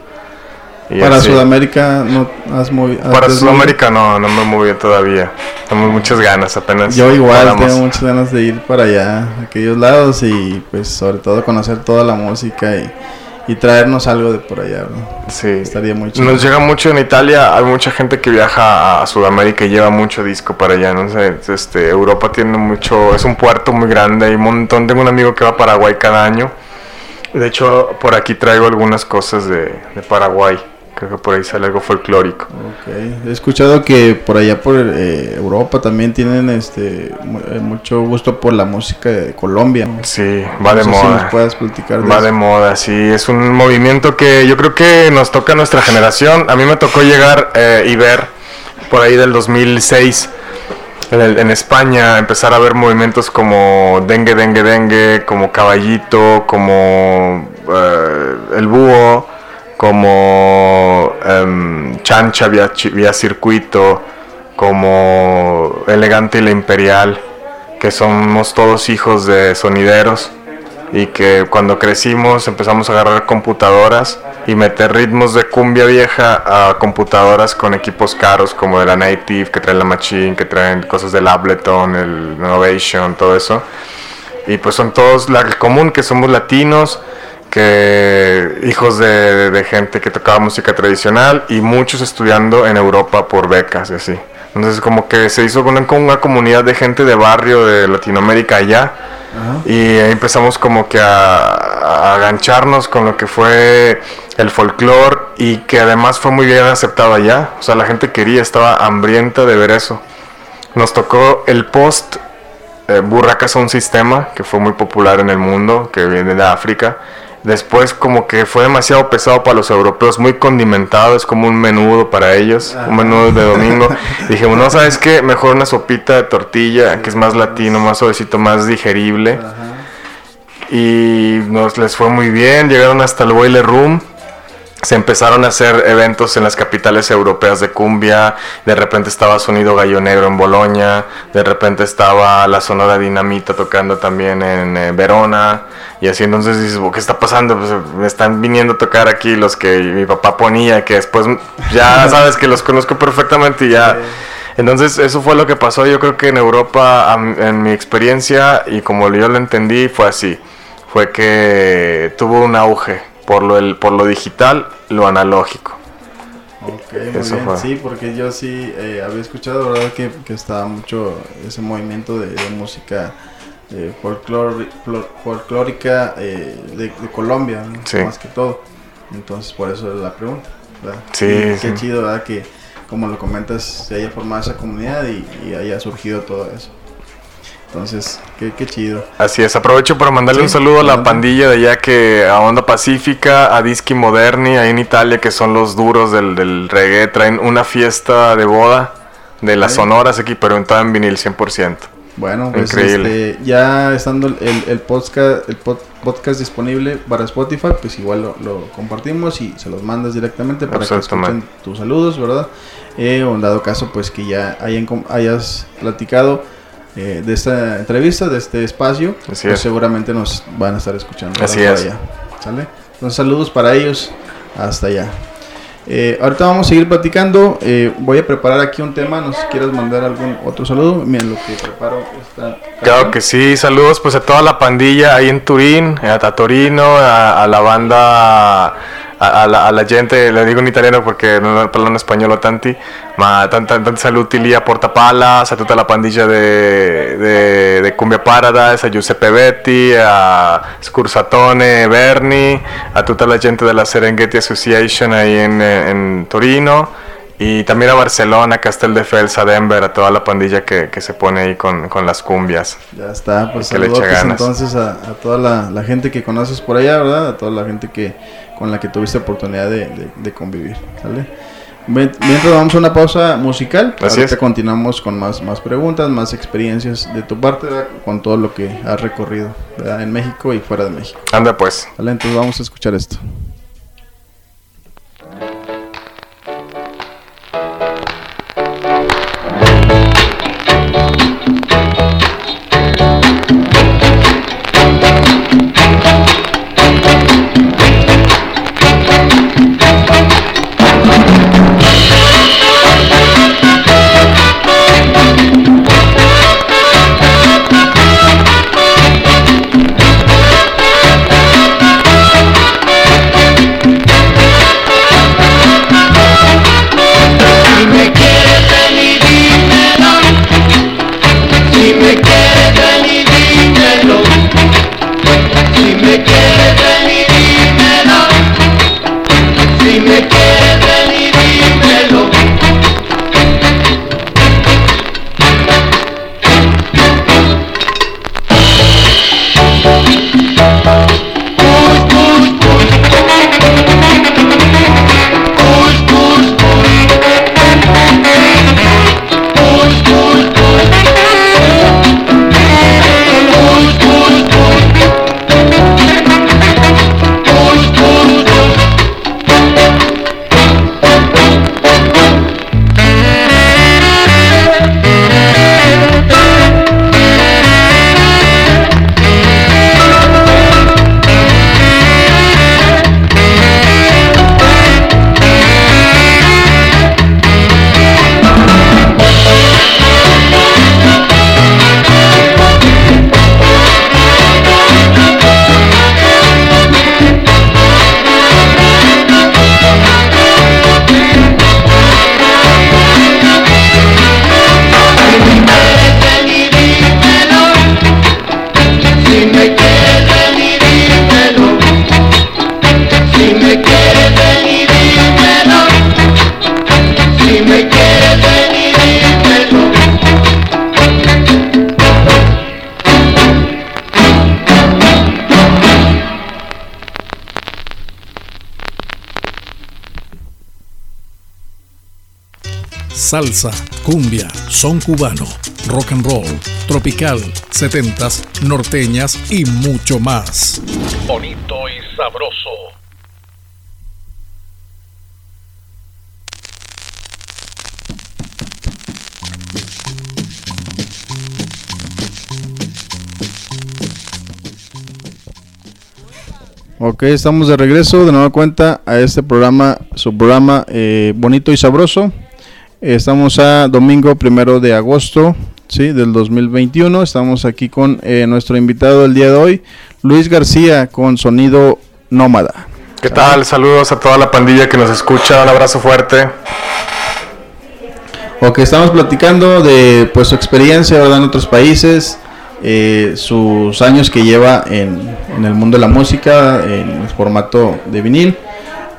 y 0.90 1.00
Para 1.02 1.18
así. 1.18 1.30
Sudamérica 1.30 2.06
no 2.08 2.30
has 2.58 2.72
movido. 2.72 3.12
Para 3.12 3.30
Sudamérica 3.30 3.92
no, 3.92 4.18
no 4.20 4.30
me 4.30 4.44
movido 4.46 4.76
todavía. 4.78 5.32
Tengo 5.68 5.88
muchas 5.88 6.20
ganas, 6.22 6.56
apenas. 6.56 6.96
Yo 6.96 7.12
igual 7.12 7.40
paramos. 7.40 7.66
tengo 7.66 7.80
muchas 7.80 8.04
ganas 8.04 8.32
de 8.32 8.42
ir 8.44 8.60
para 8.62 8.84
allá, 8.84 9.28
a 9.40 9.42
aquellos 9.44 9.78
lados 9.78 10.24
y 10.24 10.64
pues 10.72 10.88
sobre 10.88 11.18
todo 11.18 11.44
conocer 11.44 11.80
toda 11.84 12.04
la 12.06 12.14
música 12.16 12.76
y, 12.78 12.90
y 13.48 13.56
traernos 13.56 14.08
algo 14.08 14.32
de 14.32 14.40
por 14.40 14.60
allá. 14.60 14.88
¿no? 14.90 15.30
Sí. 15.30 15.48
Estaría 15.48 15.94
muy 15.94 16.12
chido. 16.12 16.30
Nos 16.30 16.42
llega 16.42 16.60
mucho 16.60 16.90
en 16.90 16.98
Italia, 16.98 17.56
hay 17.56 17.64
mucha 17.64 17.92
gente 17.92 18.20
que 18.20 18.30
viaja 18.30 19.02
a 19.02 19.08
Sudamérica 19.08 19.66
y 19.66 19.70
lleva 19.70 19.90
mucho 19.90 20.24
disco 20.24 20.58
para 20.58 20.74
allá, 20.74 20.94
no 20.94 21.10
sé, 21.10 21.36
este, 21.54 21.90
Europa 21.90 22.32
tiene 22.32 22.58
mucho, 22.58 23.16
es 23.16 23.24
un 23.26 23.36
puerto 23.36 23.72
muy 23.72 23.88
grande, 23.88 24.28
hay 24.28 24.36
un 24.36 24.42
montón, 24.42 24.88
tengo 24.88 25.02
un 25.02 25.08
amigo 25.08 25.34
que 25.36 25.44
va 25.44 25.52
a 25.52 25.58
Paraguay 25.58 25.96
cada 26.00 26.26
año, 26.26 26.52
de 27.34 27.48
hecho 27.48 27.98
por 28.00 28.16
aquí 28.16 28.36
traigo 28.36 28.68
algunas 28.68 29.06
cosas 29.06 29.48
de, 29.48 29.80
de 29.94 30.02
Paraguay, 30.02 30.58
creo 31.08 31.18
que 31.18 31.24
por 31.24 31.36
ahí 31.36 31.44
sale 31.44 31.66
algo 31.68 31.80
folclórico. 31.82 32.46
Ok. 32.46 32.94
He 33.28 33.32
escuchado 33.32 33.84
que 33.84 34.16
por 34.16 34.38
allá 34.38 34.62
por 34.62 34.76
eh, 34.78 35.36
Europa 35.36 35.80
también 35.82 36.14
tienen 36.14 36.50
este 36.50 37.08
eh, 37.08 37.60
mucho 37.62 38.02
gusto 38.02 38.40
por 38.40 38.54
la 38.54 38.66
música 38.66 39.10
de 39.10 39.34
Colombia. 39.36 39.88
Sí, 40.04 40.44
va 40.66 40.74
No 40.74 40.76
de 40.76 40.84
sé 40.84 40.90
Si 40.92 40.96
moda. 40.96 41.22
nos 41.24 41.32
puedas 41.32 41.56
platicar 41.56 42.02
de 42.02 42.08
Va 42.10 42.16
eso. 42.18 42.26
de 42.26 42.32
moda, 42.32 42.76
sí, 42.76 42.94
es 42.94 43.28
un 43.30 43.52
movimiento 43.54 44.16
que 44.18 44.48
yo 44.48 44.58
creo 44.58 44.76
que 44.76 45.10
nos 45.12 45.32
toca 45.32 45.54
a 45.54 45.56
nuestra 45.56 45.82
generación. 45.82 46.50
A 46.50 46.56
mí 46.56 46.66
me 46.66 46.76
tocó 46.78 47.02
llegar 47.02 47.52
eh, 47.56 47.86
y 47.88 47.96
ver 47.96 48.26
por 48.90 49.02
ahí 49.02 49.16
del 49.16 49.34
2006 49.34 50.30
en, 51.12 51.22
el- 51.22 51.38
en 51.40 51.52
España, 51.52 52.18
empezar 52.18 52.54
a 52.54 52.60
ver 52.60 52.74
movimientos 52.74 53.30
como 53.30 54.04
Dengue, 54.08 54.34
Dengue, 54.36 54.64
Dengue, 54.64 55.24
como 55.26 55.52
Caballito, 55.52 56.46
como 56.48 57.48
eh, 57.72 58.36
El 58.58 58.68
Búho, 58.68 59.28
como 59.86 61.14
em, 61.24 62.02
Chancha 62.02 62.48
vía, 62.48 62.72
vía 62.92 63.14
Circuito, 63.14 64.02
como 64.56 65.84
Elegante 65.86 66.40
y 66.40 66.42
la 66.42 66.50
Imperial, 66.50 67.22
que 67.80 67.92
somos 67.92 68.56
todos 68.56 68.90
hijos 68.90 69.28
de 69.28 69.54
sonideros 69.54 70.32
y 70.92 71.06
que 71.08 71.46
cuando 71.52 71.78
crecimos 71.78 72.48
empezamos 72.48 72.90
a 72.90 72.94
agarrar 72.94 73.28
computadoras 73.28 74.20
y 74.48 74.56
meter 74.56 74.92
ritmos 74.92 75.36
de 75.36 75.44
cumbia 75.44 75.86
vieja 75.86 76.42
a 76.70 76.80
computadoras 76.80 77.54
con 77.54 77.76
equipos 77.76 78.16
caros 78.16 78.56
como 78.56 78.80
de 78.80 78.88
la 78.88 78.96
Native, 78.96 79.52
que 79.52 79.60
traen 79.60 79.78
la 79.78 79.86
Machine, 79.86 80.36
que 80.36 80.46
traen 80.46 80.82
cosas 80.82 81.12
del 81.12 81.28
Ableton, 81.28 81.96
el 81.96 82.36
Innovation, 82.40 83.14
todo 83.14 83.36
eso. 83.36 83.62
Y 84.48 84.58
pues 84.58 84.74
son 84.74 84.96
todos 84.96 85.30
la 85.30 85.44
común, 85.60 85.92
que 85.92 86.02
somos 86.02 86.28
latinos, 86.32 87.00
que 87.56 88.60
hijos 88.64 88.98
de, 88.98 89.50
de 89.50 89.64
gente 89.64 90.02
que 90.02 90.12
tocaba 90.12 90.40
música 90.40 90.76
tradicional 90.76 91.46
y 91.48 91.62
muchos 91.62 92.02
estudiando 92.02 92.68
en 92.68 92.76
Europa 92.76 93.30
por 93.30 93.48
becas 93.48 93.92
y 93.92 93.94
así. 93.94 94.20
Entonces 94.54 94.82
como 94.82 95.08
que 95.08 95.30
se 95.30 95.46
hizo 95.46 95.62
una, 95.64 95.86
una 95.90 96.18
comunidad 96.20 96.66
de 96.66 96.76
gente 96.76 97.06
de 97.06 97.16
barrio 97.16 97.66
de 97.66 97.88
Latinoamérica 97.88 98.58
allá 98.58 98.92
y 99.66 99.72
ahí 99.72 100.12
empezamos 100.12 100.58
como 100.58 100.90
que 100.90 101.00
a, 101.00 101.46
a 101.46 102.16
agancharnos 102.16 102.90
con 102.90 103.06
lo 103.06 103.16
que 103.16 103.26
fue 103.26 104.02
el 104.36 104.50
folclore 104.50 105.18
y 105.38 105.60
que 105.60 105.80
además 105.80 106.20
fue 106.20 106.32
muy 106.32 106.48
bien 106.48 106.66
aceptado 106.66 107.14
allá. 107.14 107.52
O 107.58 107.64
sea, 107.64 107.76
la 107.76 107.86
gente 107.86 108.12
quería, 108.12 108.42
estaba 108.42 108.76
hambrienta 108.86 109.46
de 109.46 109.56
ver 109.56 109.72
eso. 109.72 110.02
Nos 110.74 110.92
tocó 110.92 111.46
el 111.48 111.68
post 111.68 112.18
eh, 112.88 113.00
Burraca 113.00 113.48
es 113.48 113.56
un 113.56 113.68
sistema 113.68 114.30
que 114.36 114.44
fue 114.44 114.60
muy 114.60 114.74
popular 114.74 115.20
en 115.20 115.30
el 115.32 115.38
mundo, 115.38 115.90
que 115.92 116.06
viene 116.06 116.36
de 116.36 116.44
África. 116.44 116.98
Después 117.46 117.94
como 117.94 118.26
que 118.26 118.48
fue 118.48 118.64
demasiado 118.64 119.08
pesado 119.12 119.44
para 119.44 119.56
los 119.56 119.70
europeos, 119.70 120.18
muy 120.18 120.34
condimentado, 120.34 121.16
es 121.16 121.28
como 121.28 121.48
un 121.48 121.56
menudo 121.56 122.10
para 122.10 122.34
ellos, 122.34 122.76
un 122.88 122.96
menudo 122.96 123.32
de 123.32 123.44
domingo. 123.44 123.88
Dijimos, 124.30 124.58
no, 124.58 124.68
¿sabes 124.72 124.98
qué? 124.98 125.22
Mejor 125.22 125.56
una 125.56 125.68
sopita 125.68 126.16
de 126.16 126.24
tortilla, 126.24 127.04
que 127.04 127.10
es 127.12 127.16
más 127.16 127.36
latino, 127.36 127.80
más 127.80 128.00
suavecito, 128.00 128.40
más 128.40 128.66
digerible. 128.66 129.38
Y 130.72 131.40
nos 131.48 131.78
les 131.78 131.96
fue 131.96 132.10
muy 132.10 132.32
bien, 132.32 132.68
llegaron 132.68 133.00
hasta 133.02 133.26
el 133.26 133.34
Boiler 133.34 133.64
Room. 133.64 134.02
Se 134.86 134.94
empezaron 134.94 135.44
a 135.46 135.48
hacer 135.48 135.84
eventos 135.88 136.38
en 136.38 136.44
las 136.44 136.56
capitales 136.56 137.10
europeas 137.10 137.60
de 137.60 137.72
cumbia. 137.72 138.36
De 138.68 138.76
repente 138.76 139.10
estaba 139.10 139.40
Sonido 139.40 139.76
Gallo 139.76 140.00
Negro 140.00 140.28
en 140.28 140.38
Boloña. 140.38 141.06
De 141.34 141.44
repente 141.44 141.84
estaba 141.84 142.48
la 142.48 142.62
Sonora 142.62 143.00
Dinamita 143.00 143.56
tocando 143.56 143.98
también 143.98 144.44
en 144.44 144.78
eh, 144.78 144.92
Verona. 144.92 145.64
Y 146.02 146.08
así 146.08 146.24
entonces 146.24 146.62
dices, 146.62 146.78
"Oh, 146.78 146.92
¿qué 146.92 147.00
está 147.00 147.18
pasando? 147.18 147.58
Pues 147.58 147.72
me 147.98 148.06
están 148.06 148.40
viniendo 148.44 148.74
a 148.74 148.78
tocar 148.78 149.08
aquí 149.08 149.36
los 149.36 149.58
que 149.58 149.80
mi 149.80 150.06
papá 150.06 150.38
ponía, 150.38 150.86
que 150.86 150.94
después 150.94 151.26
ya 151.74 152.08
sabes 152.12 152.38
que 152.38 152.48
los 152.48 152.62
conozco 152.62 152.96
perfectamente 153.00 153.66
y 153.66 153.70
ya. 153.70 153.98
Entonces 154.56 155.00
eso 155.00 155.24
fue 155.24 155.34
lo 155.34 155.48
que 155.48 155.56
pasó. 155.56 155.88
Yo 155.88 156.00
creo 156.00 156.16
que 156.16 156.28
en 156.28 156.38
Europa, 156.38 157.12
en 157.18 157.64
mi 157.64 157.72
experiencia 157.72 158.62
y 158.68 158.82
como 158.82 159.12
yo 159.12 159.30
lo 159.30 159.38
entendí, 159.38 159.90
fue 159.90 160.10
así. 160.10 160.40
Fue 160.94 161.12
que 161.12 162.14
tuvo 162.20 162.44
un 162.44 162.56
auge 162.56 163.16
por 163.26 163.44
lo, 163.44 163.58
el, 163.58 163.76
por 163.76 163.92
lo 163.92 164.06
digital, 164.06 164.68
lo 164.90 165.08
analógico. 165.08 165.74
Ok, 166.62 166.94
muy 166.94 167.22
Eso 167.22 167.36
bien. 167.36 167.46
fue. 167.46 167.58
Sí, 167.58 167.80
porque 167.82 168.16
yo 168.16 168.32
sí 168.32 168.74
eh, 168.78 169.04
había 169.06 169.22
escuchado, 169.22 169.72
¿verdad? 169.72 169.94
Que, 169.94 170.10
que 170.26 170.34
estaba 170.34 170.66
mucho 170.66 171.18
ese 171.48 171.62
movimiento 171.62 172.20
de, 172.20 172.28
de 172.28 172.50
música 172.52 173.14
eh, 173.72 173.94
folclor- 174.02 174.68
flor- 174.84 175.10
folclórica 175.24 176.16
eh, 176.18 176.60
de, 176.76 176.88
de 176.90 177.12
Colombia, 177.14 177.64
¿no? 177.64 177.80
Sí. 177.86 177.98
más 177.98 178.18
que 178.18 178.28
todo. 178.30 178.62
Entonces, 179.14 179.54
por 179.54 179.70
eso 179.70 179.94
es 179.94 180.00
la 180.00 180.16
pregunta. 180.16 180.50
¿verdad? 180.84 181.00
Sí, 181.14 181.26
Y 181.26 181.58
sí. 181.58 181.68
Qué 181.68 181.74
chido, 181.76 182.02
¿verdad? 182.04 182.24
Que, 182.24 182.44
como 182.90 183.08
lo 183.08 183.18
comentas, 183.20 183.64
se 183.64 183.96
haya 183.96 184.10
formado 184.10 184.42
esa 184.42 184.58
comunidad 184.58 185.06
y, 185.08 185.26
y 185.50 185.54
haya 185.56 185.80
surgido 185.80 186.22
todo 186.22 186.50
eso. 186.52 186.70
Entonces, 187.76 188.22
qué, 188.40 188.54
qué 188.58 188.66
chido. 188.66 189.04
Así 189.18 189.44
es, 189.44 189.54
aprovecho 189.56 189.98
para 189.98 190.10
mandarle 190.10 190.40
Sí, 190.40 190.46
un 190.46 190.50
saludo 190.50 190.80
a 190.80 190.84
la 190.84 191.04
pandilla 191.04 191.50
de 191.50 191.58
allá 191.58 191.78
que 191.78 192.26
a 192.26 192.40
Onda 192.40 192.66
Pacífica, 192.66 193.54
a 193.56 193.62
Dischi 193.62 193.94
Moderni, 193.94 194.56
ahí 194.58 194.70
en 194.70 194.80
Italia, 194.80 195.20
que 195.20 195.30
son 195.30 195.54
los 195.54 195.76
duros 195.76 196.12
del, 196.14 196.36
del 196.36 196.70
reggae, 196.70 197.08
traen 197.08 197.38
una 197.38 197.66
fiesta 197.66 198.36
de 198.38 198.46
boda 198.46 198.94
de 199.42 199.58
las 199.58 199.74
sonoras 199.74 200.20
aquí, 200.20 200.36
pero 200.36 200.56
en 200.56 200.66
en 200.70 200.94
vinil 200.94 201.18
100%. 201.18 201.76
Bueno, 202.18 202.50
pues 202.54 202.72
Increíble. 202.72 203.32
este, 203.32 203.44
ya 203.44 203.94
estando 203.94 204.28
el, 204.28 204.64
el 204.68 204.80
podcast, 204.80 205.50
el 205.50 205.62
pod- 205.62 205.80
podcast 206.02 206.40
disponible 206.40 206.96
para 206.96 207.26
Spotify, 207.26 207.68
pues 207.82 208.00
igual 208.00 208.22
lo, 208.22 208.38
lo 208.42 208.72
compartimos 208.72 209.42
y 209.42 209.54
se 209.58 209.70
los 209.70 209.84
mandas 209.84 210.14
directamente 210.14 210.66
para 210.66 210.86
que 210.88 210.96
escuchen 210.96 211.44
tus 211.62 211.78
saludos, 211.78 212.18
¿verdad? 212.18 212.48
Eh, 212.98 213.22
o 213.24 213.36
en 213.36 213.42
dado 213.42 213.62
caso, 213.62 213.90
pues 213.92 214.12
que 214.12 214.26
ya 214.26 214.58
hayan, 214.62 214.88
hayas 215.10 215.68
platicado 215.82 216.44
eh, 216.96 217.22
de 217.26 217.34
esta 217.34 217.78
entrevista, 217.78 218.28
de 218.30 218.38
este 218.38 218.64
espacio, 218.64 219.16
pues 219.26 219.44
es. 219.46 219.60
seguramente 219.60 220.14
nos 220.14 220.44
van 220.58 220.76
a 220.76 220.78
estar 220.78 220.96
escuchando. 220.96 221.44
Así 221.44 221.62
es. 221.62 221.82
Allá, 221.84 221.98
¿Sale? 222.40 222.68
Entonces 222.94 223.16
saludos 223.18 223.50
para 223.50 223.74
ellos 223.74 224.12
hasta 224.58 224.88
allá. 224.88 225.10
Eh, 225.88 226.18
ahorita 226.20 226.48
vamos 226.48 226.66
a 226.66 226.70
seguir 226.70 226.88
platicando. 226.90 227.60
eh, 227.62 227.94
voy 228.00 228.18
a 228.18 228.26
preparar 228.26 228.60
aquí 228.60 228.82
un 228.82 228.94
tema. 228.94 229.22
No 229.22 229.34
sé 229.34 229.42
si 229.42 229.48
quieres 229.48 229.72
mandar 229.72 230.04
algún 230.04 230.38
otro 230.46 230.66
saludo. 230.66 230.96
Miren 231.06 231.30
lo 231.32 231.36
que 231.36 231.54
preparo. 231.62 232.04
Esta 232.22 232.58
Claro 232.82 233.12
que 233.12 233.22
sí, 233.22 233.56
saludos 233.56 234.00
pues 234.00 234.16
a 234.16 234.22
toda 234.22 234.42
la 234.42 234.58
pandilla 234.58 235.16
ahí 235.16 235.30
en 235.30 235.44
Turín, 235.46 236.00
a, 236.02 236.14
a 236.16 236.36
Torino, 236.36 236.84
a, 236.98 237.44
a 237.44 237.48
la 237.48 237.60
banda 237.60 238.76
a, 239.18 239.44
a 239.44 239.48
la, 239.48 239.68
a 239.68 239.72
la 239.72 239.86
gente, 239.86 240.32
le 240.32 240.46
digo 240.46 240.60
en 240.60 240.68
italiano 240.68 241.02
porque 241.02 241.40
non 241.40 241.70
parlo 241.70 241.88
in 241.88 241.98
spagnolo 241.98 242.38
tanti, 242.40 242.76
ma 243.16 243.48
tanta, 243.50 243.80
tanti 243.80 244.00
saluti 244.00 244.40
lì 244.40 244.54
a 244.54 244.62
Portapalla, 244.62 245.40
a 245.40 245.56
tutta 245.56 245.74
la 245.76 245.86
de, 245.86 247.82
de 247.82 247.96
Cumbia 247.96 248.20
Paradise, 248.20 248.86
a 248.86 248.90
Giuseppe 248.90 249.30
Vetti, 249.30 249.94
a 249.98 250.62
Scursatone 250.80 251.88
Berni, 251.88 252.62
a 252.92 253.04
tutta 253.04 253.26
la 253.26 253.38
gente 253.38 253.66
della 253.66 253.86
Serengeti 253.86 254.38
Association 254.38 255.14
ahí 255.14 255.38
en, 255.38 255.62
en 255.62 256.26
Torino. 256.28 257.04
Y 257.38 257.64
también 257.66 257.92
a 257.92 257.96
Barcelona, 257.96 258.60
Casteldefels, 258.60 259.38
a 259.38 259.44
Denver, 259.46 259.84
a 259.84 259.92
toda 259.94 260.10
la 260.10 260.24
pandilla 260.24 260.64
que, 260.64 260.90
que 260.90 261.02
se 261.02 261.14
pone 261.14 261.42
ahí 261.42 261.56
con, 261.56 261.90
con 261.90 262.06
las 262.06 262.24
cumbias. 262.24 262.78
Ya 262.98 263.12
está, 263.12 263.52
pues 263.52 263.70
Que 263.70 263.78
le 263.78 263.88
saludos 263.88 264.08
ganas. 264.08 264.40
entonces 264.40 264.74
a, 264.76 264.92
a 264.92 265.14
toda 265.22 265.38
la, 265.38 265.70
la 265.70 265.84
gente 265.84 266.12
que 266.12 266.24
conoces 266.24 266.62
por 266.62 266.78
allá, 266.78 266.98
¿verdad? 266.98 267.28
A 267.30 267.38
toda 267.38 267.52
la 267.52 267.66
gente 267.66 267.90
que 267.90 268.16
con 268.58 268.72
la 268.72 268.80
que 268.80 268.88
tuviste 268.88 269.18
oportunidad 269.18 269.70
de, 269.70 269.80
de- 269.88 270.12
de 270.16 270.34
convivir, 270.34 270.78
¿sale? 271.02 271.26
Mientras 271.88 272.52
vamos 272.52 272.74
a 272.74 272.78
una 272.80 272.92
pausa 272.94 273.36
musical, 273.38 273.96
Así 273.98 274.22
ahorita 274.22 274.34
es. 274.36 274.40
continuamos 274.40 275.02
con 275.02 275.20
más, 275.20 275.44
más 275.44 275.62
preguntas, 275.62 276.10
más 276.10 276.34
experiencias 276.34 277.14
de 277.14 277.22
tu 277.22 277.40
parte, 277.40 277.68
¿verdad? 277.68 277.88
con 278.04 278.22
todo 278.24 278.38
lo 278.38 278.54
que 278.56 278.80
has 278.86 279.00
recorrido 279.02 279.54
¿verdad? 279.78 280.02
en 280.02 280.12
México 280.12 280.52
y 280.54 280.60
fuera 280.60 280.86
de 280.86 280.90
México. 280.92 281.20
Anda 281.32 281.56
pues. 281.56 281.88
¿Vale? 281.98 282.12
Entonces 282.12 282.36
vamos 282.40 282.60
a 282.60 282.64
escuchar 282.64 282.96
esto. 282.96 283.18
Salsa, 423.36 423.72
cumbia, 424.06 424.48
son 424.70 425.02
cubano, 425.02 425.46
rock 425.88 426.14
and 426.14 426.26
roll, 426.26 426.46
tropical, 426.88 427.38
setentas, 427.70 428.42
norteñas 428.64 429.52
y 429.52 429.66
mucho 429.66 430.22
más. 430.22 430.82
bonito 431.28 431.76
y 431.90 432.16
sabroso. 432.16 432.70
Ok, 447.00 447.24
estamos 447.24 447.68
de 447.68 447.76
regreso 447.76 448.26
de 448.26 448.32
nueva 448.32 448.50
cuenta 448.52 449.02
a 449.06 449.20
este 449.20 449.44
programa, 449.44 449.98
su 450.16 450.38
programa 450.38 450.86
eh, 450.88 451.34
bonito 451.36 451.74
y 451.74 451.76
sabroso. 451.76 452.32
Estamos 453.06 453.60
a 453.60 453.88
domingo 453.88 454.36
primero 454.36 454.80
de 454.80 454.92
agosto, 454.92 455.56
sí, 455.88 456.12
del 456.12 456.34
2021. 456.34 457.22
Estamos 457.22 457.64
aquí 457.64 457.88
con 457.88 458.20
eh, 458.24 458.48
nuestro 458.48 458.78
invitado 458.78 459.22
del 459.22 459.36
día 459.36 459.52
de 459.52 459.56
hoy, 459.56 459.84
Luis 460.24 460.50
García, 460.50 461.06
con 461.06 461.38
sonido 461.38 462.00
nómada. 462.32 462.88
¿Qué 463.22 463.30
tal? 463.30 463.64
Saludos 463.64 464.12
a 464.12 464.20
toda 464.20 464.40
la 464.40 464.50
pandilla 464.50 464.90
que 464.90 464.98
nos 464.98 465.12
escucha. 465.12 465.62
Un 465.62 465.70
abrazo 465.70 466.00
fuerte. 466.00 466.50
Ok, 468.62 468.80
estamos 468.80 469.12
platicando 469.12 469.84
de 469.84 470.28
pues 470.34 470.48
su 470.48 470.56
experiencia 470.56 471.20
¿verdad? 471.20 471.38
en 471.38 471.44
otros 471.44 471.68
países, 471.68 472.40
eh, 472.82 473.34
sus 473.36 474.02
años 474.02 474.32
que 474.32 474.42
lleva 474.42 474.84
en, 474.90 475.30
en 475.56 475.64
el 475.64 475.76
mundo 475.76 475.98
de 475.98 476.02
la 476.02 476.08
música, 476.08 476.84
en 476.84 477.22
el 477.22 477.30
formato 477.30 478.00
de 478.08 478.22
vinil 478.24 478.58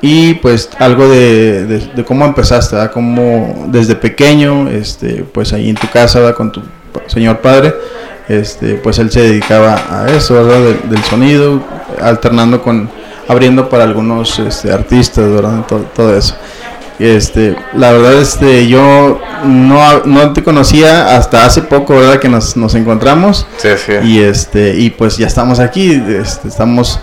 y 0.01 0.35
pues 0.35 0.69
algo 0.79 1.07
de, 1.09 1.65
de- 1.65 1.91
de 1.95 2.03
cómo 2.05 2.25
empezaste, 2.25 2.75
¿verdad? 2.75 2.91
Cómo 2.91 3.65
desde 3.69 3.95
pequeño, 3.95 4.69
este, 4.69 5.23
pues 5.31 5.53
ahí 5.53 5.69
en 5.69 5.75
tu 5.75 5.87
casa 5.89 6.19
¿verdad? 6.19 6.35
con 6.35 6.51
tu 6.51 6.61
señor 7.07 7.39
padre, 7.39 7.73
este, 8.29 8.75
pues 8.75 8.99
él 8.99 9.09
se 9.11 9.21
dedicaba 9.21 9.81
a 9.89 10.07
eso, 10.11 10.33
¿verdad? 10.35 10.59
Del, 10.61 10.89
del 10.89 11.03
sonido, 11.05 11.61
alternando 12.01 12.61
con 12.61 12.89
abriendo 13.29 13.67
para 13.69 13.83
algunos 13.83 14.39
este, 14.39 14.71
artistas, 14.71 15.29
¿verdad? 15.31 15.65
Todo, 15.67 15.79
todo 15.95 16.15
eso. 16.17 16.35
Este, 16.99 17.55
la 17.75 17.91
verdad, 17.91 18.13
este, 18.19 18.67
yo 18.67 19.19
no, 19.45 20.03
no 20.05 20.33
te 20.33 20.43
conocía 20.43 21.15
hasta 21.15 21.45
hace 21.45 21.61
poco, 21.61 21.95
¿verdad? 21.95 22.19
Que 22.19 22.27
nos, 22.29 22.57
nos 22.57 22.73
encontramos. 22.73 23.45
Sí, 23.57 23.69
sí. 23.85 23.91
Y 24.03 24.19
este, 24.19 24.75
y 24.79 24.89
pues 24.89 25.17
ya 25.17 25.27
estamos 25.27 25.59
aquí, 25.59 25.91
este, 26.09 26.47
estamos 26.47 26.99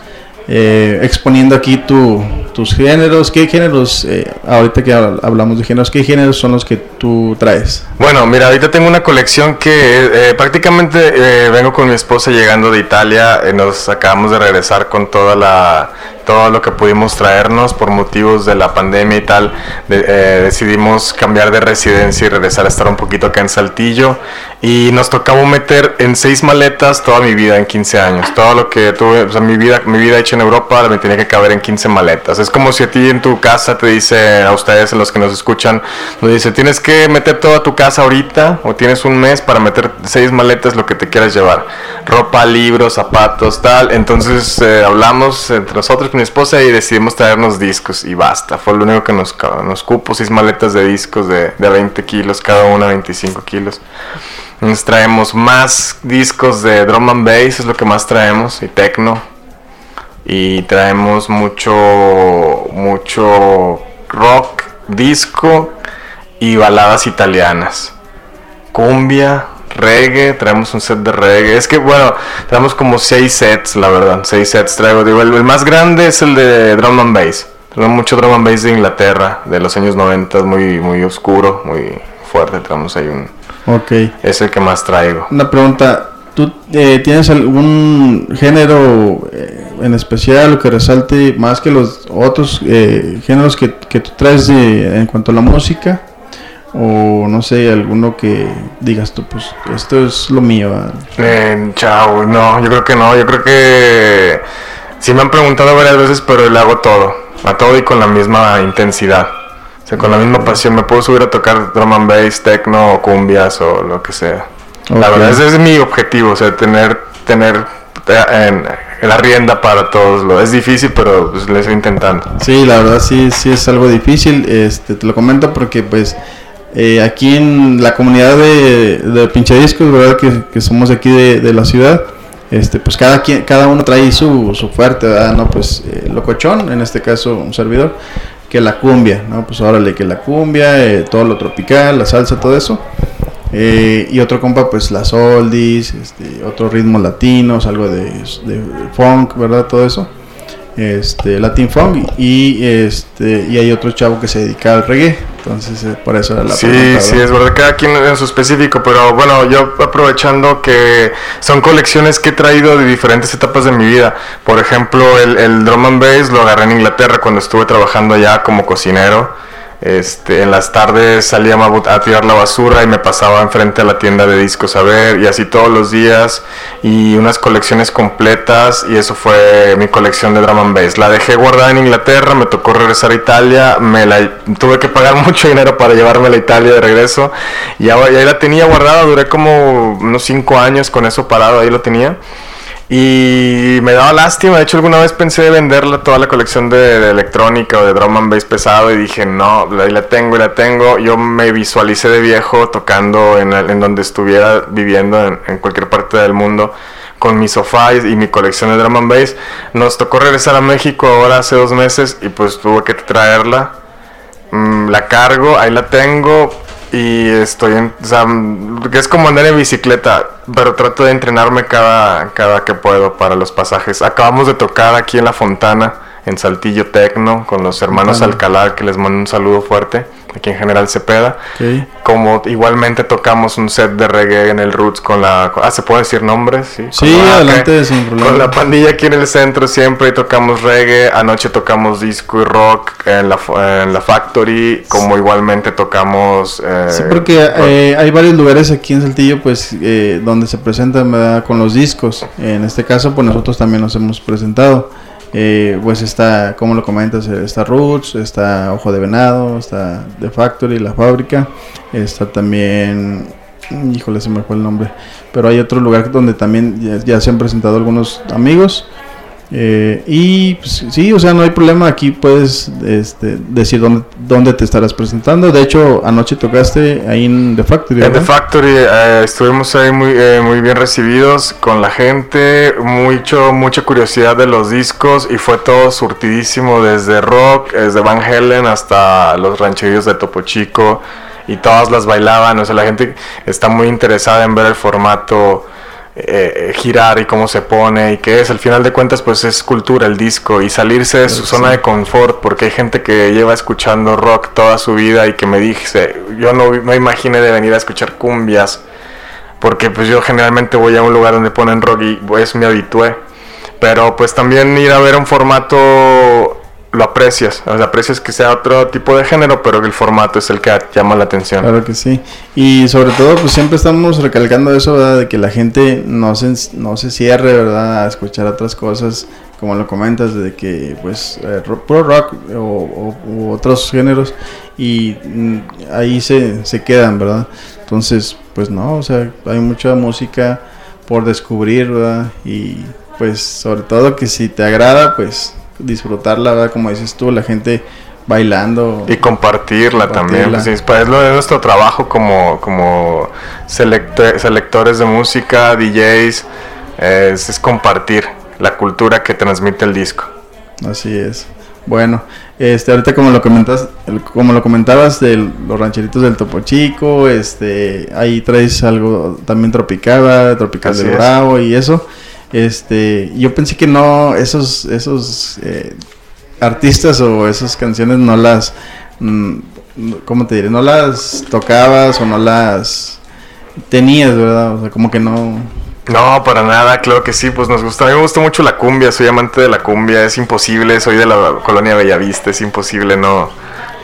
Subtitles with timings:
[0.48, 3.30] eh, exponiendo aquí tu, tus géneros.
[3.30, 7.36] ¿Qué géneros, eh, ahorita que hab- hablamos de géneros, qué géneros son los que tú
[7.38, 7.84] traes?
[7.98, 11.12] Bueno, mira, ahorita tengo una colección que eh, prácticamente
[11.46, 13.40] eh, vengo con mi esposa llegando de Italia.
[13.44, 15.90] eh, nos acabamos de regresar con toda la
[16.24, 19.52] todo lo que pudimos traernos por motivos de la pandemia y tal.
[19.88, 24.16] de- eh, decidimos cambiar de residencia y regresar a estar un poquito acá en Saltillo.
[24.62, 28.32] Y nos tocaba meter en seis maletas toda mi vida en 15 años.
[28.34, 31.18] Todo lo que tuve, o sea, mi vida, mi vida hecha en Europa me tenía
[31.18, 32.38] que caber en 15 maletas.
[32.44, 35.32] Es como si a ti en tu casa te dice, a ustedes, los que nos
[35.32, 35.80] escuchan,
[36.20, 39.90] nos dice, tienes que meter toda tu casa ahorita o tienes un mes para meter
[40.04, 41.66] seis maletas lo que te quieras llevar.
[42.04, 43.92] Ropa, libros, zapatos, tal.
[43.92, 48.58] Entonces eh, hablamos entre nosotros con mi esposa y decidimos traernos discos y basta.
[48.58, 49.34] Fue lo único que nos,
[49.64, 53.80] nos cupo, seis maletas de discos de, de 20 kilos, cada una 25 kilos.
[54.60, 59.33] Nos traemos más discos de drum and bass, es lo que más traemos, y techno.
[60.24, 61.74] Y traemos mucho,
[62.72, 65.72] mucho rock, disco
[66.40, 67.94] y baladas italianas.
[68.72, 71.56] Cumbia, reggae, traemos un set de reggae.
[71.56, 72.14] Es que bueno,
[72.48, 74.20] traemos como seis sets, la verdad.
[74.24, 75.04] Seis sets traigo.
[75.04, 77.46] Digo, el, el más grande es el de drum and bass.
[77.74, 81.98] Traemos mucho drum and bass de Inglaterra, de los años 90, muy, muy oscuro, muy
[82.30, 82.60] fuerte.
[82.60, 83.28] Traemos ahí un...
[83.66, 83.92] Ok.
[84.22, 85.26] Es el que más traigo.
[85.30, 86.10] Una pregunta.
[86.34, 93.20] ¿Tú eh, tienes algún género eh, en especial que resalte más que los otros eh,
[93.24, 96.02] géneros que, que tú traes de- en cuanto a la música?
[96.72, 98.48] O no sé, alguno que
[98.80, 100.72] digas tú, pues esto es lo mío.
[100.74, 100.90] ah?
[101.76, 104.40] Chao, no, yo creo que no, yo creo que
[104.98, 107.14] sí me han preguntado varias veces, pero le hago todo,
[107.44, 109.28] a todo y con la misma intensidad.
[109.84, 112.94] O sea, con la misma pasión me puedo subir a tocar drum and bass, techno
[112.94, 114.46] o cumbias o lo que sea.
[114.90, 117.64] La verdad, ese es mi objetivo, o sea, tener, tener
[118.08, 118.64] eh, en-
[119.08, 120.42] la rienda para todos.
[120.42, 122.24] Es difícil, pero pues, le estoy intentando.
[122.40, 124.46] Sí, la verdad sí, sí es algo difícil.
[124.48, 126.16] Este, te lo comento porque pues
[126.74, 130.16] eh, aquí en la comunidad de, de pinchadiscos, ¿verdad?
[130.16, 132.02] Que, que somos aquí de, de la ciudad,
[132.50, 135.34] este, pues cada quien, cada uno trae su, su fuerte, ¿verdad?
[135.34, 137.94] No, pues eh, locochón, en este caso un servidor,
[138.48, 139.46] que la cumbia, ¿no?
[139.46, 142.80] Pues órale, que la cumbia, eh, todo lo tropical, la salsa, todo eso.
[143.56, 148.60] Eh, y otro compa, pues las oldies, este, otros ritmos latinos, algo de, de
[148.92, 149.66] funk, ¿verdad?
[149.66, 150.08] Todo eso
[150.76, 155.84] este Latin Funk y este y hay otro chavo que se dedica al reggae entonces
[155.84, 158.82] eh, por eso era la Sí, pregunta, sí, es verdad, cada quien en su específico,
[158.82, 163.84] pero bueno, yo aprovechando que son colecciones que he traído de diferentes etapas de mi
[163.84, 164.14] vida.
[164.42, 168.42] Por ejemplo, el, el drum and bass lo agarré en Inglaterra cuando estuve trabajando allá
[168.42, 169.34] como cocinero.
[169.80, 173.98] Este, en las tardes salía a, tirar la basura y me pasaba enfrente a la
[173.98, 176.42] tienda de discos a ver y así todos los días
[176.82, 180.96] y unas colecciones completas y eso fue mi colección de drum and bass.
[180.96, 184.06] La dejé guardada en Inglaterra, me tocó regresar a Italia, me
[184.58, 187.32] tuve que pagar mucho dinero para llevarme a Italia de regreso
[187.78, 191.80] y ahí la tenía guardada, duré como unos 5 años con eso parado, ahí lo
[191.80, 192.16] tenía.
[192.88, 197.78] Y me daba lástima, de hecho alguna vez pensé venderla toda la colección de, electrónica
[197.78, 200.98] o de drum and bass pesado y dije no, ahí la tengo y la tengo.
[200.98, 206.74] Yo me visualicé de viejo tocando en, donde estuviera viviendo en, cualquier parte del mundo
[207.18, 209.34] con mi sofá y, y mi colección de drum and bass.
[209.72, 213.72] Nos tocó regresar a México ahora hace dos meses y pues tuve que traerla.
[214.50, 216.63] Mm, la cargo, ahí la tengo
[216.94, 218.24] y estoy en, o sea,
[218.90, 223.34] que es como andar en bicicleta, pero trato de entrenarme cada, cada que puedo para
[223.34, 224.00] los pasajes.
[224.00, 228.22] Acabamos de tocar aquí en La Fontana, en Saltillo Tecno, con los hermanos.
[228.22, 231.38] Alcalá, que les mando un saludo fuerte, aquí en General Cepeda.
[231.54, 231.88] Ok.
[232.02, 235.52] Como igualmente tocamos un set de reggae en el Roots con la...
[235.62, 236.66] Ah, ¿se puede decir nombres?
[236.76, 238.28] Sí, Sí, la- adelante, sin problema.
[238.30, 242.92] Con la pandilla aquí en el centro siempre tocamos reggae, anoche tocamos disco y rock
[243.06, 243.38] en la,
[243.82, 246.62] en la Factory, como igualmente tocamos...
[246.64, 251.10] eh, Sí, porque eh, hay varios lugares aquí en Saltillo, pues, eh, donde se presentan
[251.10, 251.44] ¿verdad?
[251.44, 252.26] con los discos.
[252.38, 254.90] En este caso, pues nosotros también nos hemos presentado.
[255.36, 260.30] Eh, pues está, como lo comentas, eh, está Roots, está Ojo de Venado, está The
[260.30, 261.48] Factory, la fábrica,
[261.92, 263.26] está también,
[263.92, 264.92] híjole, se me fue el nombre,
[265.32, 268.86] pero hay otro lugar donde también ya, ya se han presentado algunos amigos.
[269.56, 271.86] Eh, y pues, sí, o sea, no hay problema.
[271.86, 275.52] Aquí puedes este, decir dónde, dónde te estarás presentando.
[275.52, 278.02] De hecho, anoche tocaste ahí en The Factory.
[278.02, 278.20] En The.
[278.20, 284.36] Factory eh, estuvimos ahí muy, eh, muy bien recibidos con la gente, mucho, mucha curiosidad
[284.36, 290.04] de los discos y fue todo surtidísimo desde rock, desde Van Halen hasta los rancherillos
[290.04, 291.00] de Topo Chico
[291.46, 293.14] y todas las bailaban, o sea, la gente
[293.46, 295.66] está muy interesada en ver el formato
[296.16, 299.62] eh, girar y cómo se pone y qué es, al final de cuentas pues es
[299.62, 303.52] cultura el disco y salirse de su zona de confort porque hay gente que lleva
[303.52, 307.74] escuchando rock toda su vida y que me dice, yo no me imaginé de venir
[307.74, 308.80] a escuchar cumbias
[309.64, 313.16] porque pues yo generalmente voy a un lugar donde ponen rock y es mi habitué.
[313.80, 316.60] Pero pues también ir a ver un formato
[316.94, 320.48] lo aprecias, o aprecias que sea otro tipo de género, pero que el formato es
[320.50, 321.62] el que llama la atención.
[321.62, 322.20] Claro que sí.
[322.54, 325.18] Y sobre todo, pues siempre estamos recalcando eso, ¿verdad?
[325.18, 328.04] De que la gente no se, no se cierre, ¿verdad?
[328.04, 329.26] A escuchar otras cosas,
[329.60, 334.34] como lo comentas, de que, pues, eh, ro- puro rock o, o- u otros géneros,
[334.78, 335.58] y mm,
[335.92, 337.46] ahí se, se quedan, ¿verdad?
[337.80, 340.60] Entonces, pues no, o sea, hay mucha música
[341.06, 342.26] por descubrir, ¿verdad?
[342.44, 342.78] Y
[343.18, 346.72] pues sobre todo que si te agrada, pues disfrutarla, ¿verdad?
[346.72, 347.82] Como dices tú, la gente
[348.26, 349.04] bailando.
[349.08, 350.50] Y compartirla también.
[350.50, 353.28] Pues, es lo de nuestro trabajo como, como
[353.66, 356.44] selectores de música, DJs,
[356.98, 358.24] es, es compartir
[358.58, 360.24] la cultura que transmite el disco.
[360.88, 361.46] Así es.
[361.86, 362.22] Bueno,
[362.58, 363.88] este ahorita como lo comentas,
[364.32, 370.22] como lo comentabas de los rancheritos del Topo Chico, este ahí traes algo también tropical,
[370.22, 370.56] ¿verdad?
[370.56, 371.14] tropical Así es.
[371.14, 372.06] Bravo y eso.
[372.54, 375.96] Este, yo pensé que no esos esos eh,
[376.60, 378.72] artistas o esas canciones no las
[379.18, 379.58] mm,
[380.24, 380.70] ¿cómo te diré?
[380.70, 383.18] No las tocabas o no las
[383.88, 384.76] tenías, ¿verdad?
[384.76, 385.58] O sea, como que no
[386.06, 388.76] No, para nada, claro que sí, pues nos gusta, a mí me gusta mucho la
[388.76, 393.16] cumbia, soy amante de la cumbia, es imposible, soy de la colonia Bellavista, es imposible
[393.16, 393.50] no,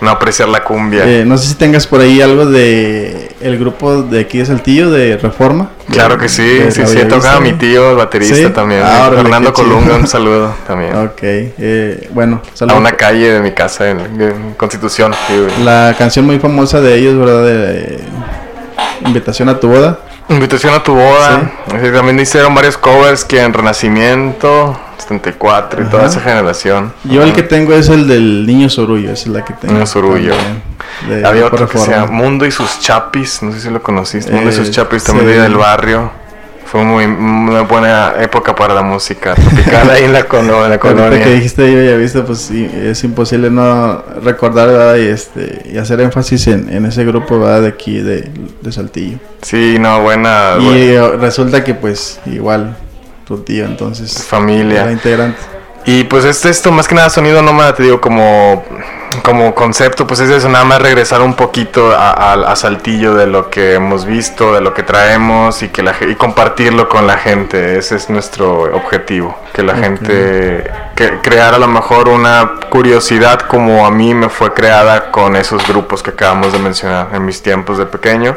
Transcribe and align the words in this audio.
no 0.00 0.10
apreciar 0.10 0.48
la 0.48 0.64
cumbia. 0.64 1.04
Eh, 1.08 1.24
no 1.24 1.38
sé 1.38 1.50
si 1.50 1.54
tengas 1.54 1.86
por 1.86 2.00
ahí 2.00 2.20
algo 2.20 2.46
de 2.46 3.29
el 3.40 3.59
grupo 3.59 4.03
de 4.03 4.20
aquí 4.20 4.38
de 4.38 4.46
Saltillo 4.46 4.90
de 4.90 5.16
Reforma. 5.16 5.70
claro 5.90 6.18
que 6.18 6.29
sí, 6.29 6.61
sí, 6.66 6.72
sí, 6.72 6.81
Bellavista. 6.83 7.09
tocaba 7.16 7.40
mi 7.40 7.53
tío, 7.55 7.90
el 7.90 7.96
baterista 7.96 8.35
¿Sí? 8.37 8.48
también, 8.50 8.83
Ah, 8.85 9.07
órale, 9.09 9.22
Fernando. 9.22 9.53
Colunga, 9.53 9.96
un 9.96 10.07
saludo 10.07 10.55
también. 10.66 10.94
Ok, 10.96 11.18
eh, 11.22 12.09
bueno, 12.12 12.42
A 12.53 12.57
saludos. 12.57 12.79
una 12.81 12.92
calle 12.92 13.33
de 13.33 13.40
mi 13.40 13.53
casa 13.53 13.88
en, 13.90 14.00
en 14.20 14.55
Constitución. 14.55 15.12
sí. 15.26 15.46
La 15.64 15.94
canción 15.98 16.26
muy 16.26 16.38
famosa 16.38 16.81
de 16.81 16.94
ellos, 16.96 17.16
¿verdad? 17.18 17.44
De 17.44 18.00
Invitación 19.07 19.48
a 19.48 19.59
tu 19.59 19.68
boda. 19.68 19.98
Invitación 20.29 20.74
a 20.74 20.83
tu 20.83 20.94
boda. 20.94 21.50
Sí, 21.70 21.90
También 21.92 22.20
hicieron 22.20 22.55
varios 22.55 22.76
covers 22.76 23.24
que 23.24 23.40
en 23.42 23.53
Renacimiento, 23.55 24.79
74 25.00 25.82
y 25.82 25.86
toda 25.86 26.02
Ajá. 26.04 26.10
esa 26.10 26.20
generación. 26.20 26.92
Yo 27.04 27.22
el 27.22 27.28
Ajá. 27.30 27.36
que 27.36 27.42
tengo 27.42 27.72
es 27.74 27.88
el 27.88 28.06
del 28.08 28.46
Niño 28.46 28.68
Sorullo, 28.68 29.10
esa 29.12 29.22
es 29.22 29.28
la 29.28 29.44
que 29.44 29.54
tengo. 29.54 29.74
Niño 29.74 29.86
Sorullo. 29.86 30.34
también, 30.34 30.62
de 31.22 31.26
Había 31.26 31.46
otro 31.46 31.68
que 31.68 31.78
se 31.78 31.90
llama 31.90 32.12
Mundo 32.12 32.46
y 32.46 32.50
sus 32.50 32.80
Chapis, 32.80 33.42
no 33.42 33.52
sé 33.52 33.60
si 33.60 33.70
lo 33.70 33.82
conociste. 33.82 34.30
Mundo 34.32 34.50
y 34.50 34.52
Eh, 34.52 34.56
sus 34.56 34.70
Chapis 34.70 35.04
también 35.04 35.28
sí. 35.28 35.34
de 35.34 35.40
del 35.42 35.54
barrio. 35.56 36.18
Fue 36.66 36.84
muy, 36.84 37.04
una 37.04 37.62
buena 37.62 38.12
época 38.20 38.54
para 38.54 38.74
la 38.74 38.82
música 38.82 39.34
tropical 39.34 39.90
ahí 39.90 40.04
en 40.04 40.12
la, 40.12 40.22
cono- 40.28 40.62
en 40.64 40.70
la 40.70 40.78
colonia. 40.78 41.20
que 41.20 41.30
dijiste 41.34 41.72
yo 41.72 41.82
ya 41.82 41.96
viste, 41.96 42.20
pues 42.20 42.38
sí, 42.42 42.70
es 42.72 43.02
imposible 43.02 43.50
no 43.50 44.00
recordar, 44.22 44.68
¿verdad? 44.68 44.94
Y, 44.94 45.08
este, 45.08 45.62
y 45.72 45.78
hacer 45.78 46.00
énfasis 46.00 46.46
en, 46.46 46.72
en 46.72 46.86
ese 46.86 47.04
grupo, 47.04 47.40
¿verdad? 47.40 47.62
De 47.62 47.68
aquí, 47.70 47.98
de, 48.00 48.30
de 48.60 48.70
Saltillo. 48.72 49.18
Sí, 49.42 49.78
no, 49.80 50.00
buena, 50.02 50.58
Y 50.60 50.64
buena 50.64 50.78
eh, 50.80 51.16
resulta 51.18 51.64
que 51.64 51.74
pues 51.74 52.20
igual 52.26 52.76
tu 53.36 53.42
tío 53.44 53.64
entonces 53.64 54.24
familia. 54.24 54.82
era 54.82 54.90
integrante. 54.92 55.38
Y 55.86 56.04
pues 56.04 56.24
esto 56.24 56.70
más 56.72 56.86
que 56.88 56.94
nada 56.94 57.08
sonido 57.08 57.40
nómada, 57.42 57.74
te 57.74 57.84
digo, 57.84 58.00
como, 58.02 58.62
como 59.22 59.54
concepto, 59.54 60.06
pues 60.06 60.20
es 60.20 60.28
eso, 60.28 60.48
nada 60.48 60.64
más 60.64 60.82
regresar 60.82 61.22
un 61.22 61.32
poquito 61.34 61.92
a, 61.92 62.10
a- 62.10 62.52
a 62.52 62.56
Saltillo 62.56 63.14
de 63.14 63.26
lo 63.26 63.48
que 63.48 63.74
hemos 63.74 64.04
visto, 64.04 64.52
de 64.52 64.60
lo 64.60 64.74
que 64.74 64.82
traemos 64.82 65.62
y, 65.62 65.68
que 65.68 65.82
la, 65.82 65.94
y 66.06 66.16
compartirlo 66.16 66.86
con 66.88 67.06
la 67.06 67.16
gente. 67.16 67.78
Ese 67.78 67.96
es 67.96 68.10
nuestro 68.10 68.62
objetivo, 68.76 69.38
que 69.54 69.62
la 69.62 69.74
gente, 69.76 70.70
que 70.96 71.18
crear 71.22 71.54
a 71.54 71.58
lo 71.58 71.66
mejor 71.68 72.08
una 72.08 72.56
curiosidad 72.68 73.40
como 73.40 73.86
a 73.86 73.90
mí 73.90 74.12
me 74.12 74.28
fue 74.28 74.52
creada 74.52 75.10
con 75.10 75.34
esos 75.34 75.66
grupos 75.66 76.02
que 76.02 76.10
acabamos 76.10 76.52
de 76.52 76.58
mencionar 76.58 77.08
en 77.14 77.24
mis 77.24 77.40
tiempos 77.42 77.78
de 77.78 77.86
pequeño. 77.86 78.36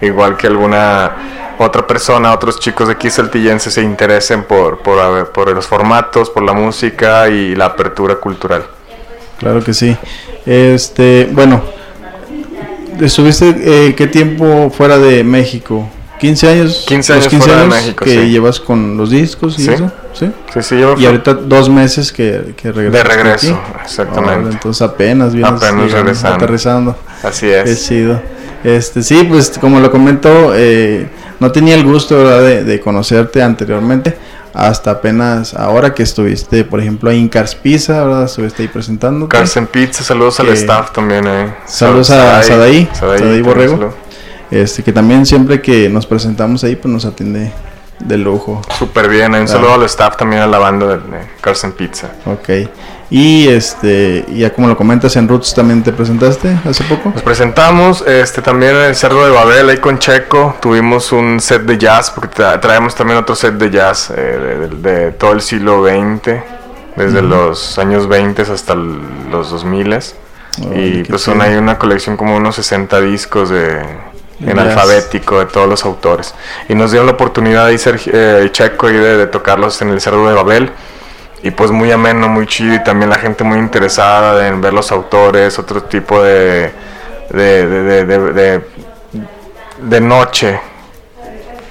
Igual 0.00 0.36
que 0.36 0.46
alguna 0.46 1.54
otra 1.58 1.86
persona, 1.86 2.32
otros 2.32 2.58
chicos 2.58 2.88
de 2.88 2.94
aquí 2.94 3.10
saltillenses 3.10 3.74
se 3.74 3.82
interesen 3.82 4.44
por, 4.44 4.78
por, 4.78 5.30
por 5.32 5.50
los 5.54 5.66
formatos, 5.66 6.30
por 6.30 6.42
la 6.42 6.52
música 6.54 7.28
y 7.28 7.54
la 7.54 7.66
apertura 7.66 8.16
cultural. 8.16 8.64
Claro 9.38 9.62
que 9.62 9.74
sí. 9.74 9.96
Este, 10.46 11.28
bueno, 11.32 11.62
¿estuviste 13.00 13.54
eh, 13.88 13.94
qué 13.94 14.06
tiempo 14.06 14.70
fuera 14.70 14.98
de 14.98 15.22
México? 15.24 15.88
15 16.18 16.48
años. 16.48 16.84
15 16.86 17.14
los 17.14 17.26
años 17.26 17.44
fuera 17.44 17.60
de 17.62 17.68
México, 17.68 18.04
que 18.04 18.10
sí. 18.10 18.30
llevas 18.30 18.60
con 18.60 18.96
los 18.98 19.10
discos 19.10 19.58
y 19.58 19.62
Sí. 19.64 19.70
eso, 19.72 19.90
¿sí? 20.12 20.30
Sí, 20.52 20.62
sí, 20.62 20.78
yo 20.80 20.94
Y 20.98 21.06
ahorita 21.06 21.32
dos 21.32 21.70
meses 21.70 22.12
que, 22.12 22.52
que 22.56 22.72
de 22.72 23.02
regreso, 23.04 23.54
aquí. 23.54 23.80
exactamente. 23.84 24.34
Ahora, 24.34 24.50
entonces 24.50 24.82
apenas 24.82 25.32
vienes 25.34 25.50
Apenas 25.62 25.92
regresando. 25.92 26.36
aterrizando. 26.36 26.96
Así 27.22 27.48
es. 27.50 27.86
chido. 27.88 28.20
Este, 28.64 29.02
sí, 29.02 29.24
pues 29.28 29.58
como 29.58 29.80
lo 29.80 29.90
comentó, 29.90 30.52
eh, 30.54 31.08
no 31.40 31.50
tenía 31.50 31.74
el 31.74 31.84
gusto 31.84 32.16
¿verdad? 32.18 32.42
De, 32.42 32.64
de 32.64 32.80
conocerte 32.80 33.42
anteriormente, 33.42 34.16
hasta 34.52 34.90
apenas 34.90 35.54
ahora 35.54 35.94
que 35.94 36.02
estuviste, 36.02 36.64
por 36.64 36.80
ejemplo, 36.80 37.08
ahí 37.10 37.18
en 37.18 37.28
Cars 37.28 37.54
Pizza, 37.54 38.04
¿verdad? 38.04 38.24
Estuviste 38.24 38.62
ahí 38.62 38.68
presentando. 38.68 39.28
Carson 39.28 39.66
Pizza, 39.66 40.02
saludos 40.04 40.40
al 40.40 40.48
staff 40.50 40.92
también. 40.92 41.26
Eh. 41.26 41.54
Saludos 41.66 42.10
a 42.10 42.42
Sadaí, 42.42 42.88
Sadaí, 42.92 43.40
Borrego. 43.42 43.94
Este, 44.50 44.82
que 44.82 44.92
también 44.92 45.24
siempre 45.24 45.62
que 45.62 45.88
nos 45.88 46.06
presentamos 46.06 46.64
ahí, 46.64 46.74
pues 46.76 46.92
nos 46.92 47.04
atiende 47.04 47.52
de 48.00 48.16
lujo. 48.18 48.60
Súper 48.78 49.08
bien, 49.08 49.34
eh, 49.34 49.40
un 49.40 49.46
Claro. 49.46 49.60
saludo 49.60 49.74
al 49.74 49.82
staff 49.84 50.16
también 50.16 50.42
a 50.42 50.46
la 50.46 50.58
banda 50.58 50.86
de, 50.86 50.94
de 50.96 51.18
Carson 51.40 51.72
Pizza. 51.72 52.08
Ok. 52.26 52.48
Y 53.12 53.48
este, 53.48 54.24
ya 54.28 54.52
como 54.52 54.68
lo 54.68 54.76
comentas, 54.76 55.16
en 55.16 55.26
Roots 55.28 55.52
también 55.52 55.82
te 55.82 55.92
presentaste 55.92 56.56
hace 56.64 56.84
poco. 56.84 57.10
Nos 57.12 57.22
presentamos 57.22 58.02
este 58.06 58.40
también 58.40 58.76
en 58.76 58.82
el 58.82 58.94
Cerdo 58.94 59.24
de 59.24 59.32
Babel, 59.32 59.68
ahí 59.68 59.78
con 59.78 59.98
Checo. 59.98 60.56
Tuvimos 60.60 61.10
un 61.10 61.40
set 61.40 61.62
de 61.62 61.76
jazz, 61.76 62.10
porque 62.12 62.36
tra- 62.42 62.60
traemos 62.60 62.94
también 62.94 63.18
otro 63.18 63.34
set 63.34 63.54
de 63.54 63.68
jazz 63.70 64.12
eh, 64.16 64.68
de, 64.82 64.90
de 64.92 65.10
todo 65.12 65.32
el 65.32 65.40
siglo 65.40 65.84
XX, 65.84 66.34
desde 66.94 67.20
los 67.22 67.78
años 67.80 68.06
20 68.08 68.42
hasta 68.42 68.74
los 68.76 69.50
2000 69.50 69.92
Órale, 70.64 71.00
y 71.00 71.02
pues 71.04 71.22
son 71.22 71.40
ahí 71.40 71.54
una 71.56 71.78
colección 71.78 72.16
como 72.16 72.36
unos 72.36 72.54
60 72.56 73.00
discos 73.00 73.50
de, 73.50 73.80
en 74.40 74.58
alfabético 74.58 75.40
de 75.40 75.46
todos 75.46 75.68
los 75.68 75.84
autores. 75.84 76.32
Y 76.68 76.74
nos 76.76 76.90
dieron 76.92 77.06
la 77.06 77.14
oportunidad 77.14 77.66
ser 77.78 78.00
eh, 78.06 78.48
Checo 78.52 78.88
y 78.88 78.92
de, 78.92 79.16
de 79.16 79.26
tocarlos 79.26 79.82
en 79.82 79.88
el 79.90 80.00
Cerdo 80.00 80.28
de 80.28 80.34
Babel. 80.34 80.70
Y 81.42 81.50
pues 81.52 81.70
muy 81.70 81.90
ameno, 81.90 82.28
muy 82.28 82.46
chido 82.46 82.74
y 82.74 82.84
también 82.84 83.08
la 83.10 83.16
gente 83.16 83.44
muy 83.44 83.58
interesada 83.58 84.46
en 84.46 84.60
ver 84.60 84.72
los 84.74 84.92
autores, 84.92 85.58
otro 85.58 85.82
tipo 85.84 86.22
de, 86.22 86.70
de, 87.30 87.66
de, 87.66 87.82
de, 87.82 88.04
de, 88.04 88.32
de- 88.32 88.60
de 89.82 90.00
noche, 90.02 90.60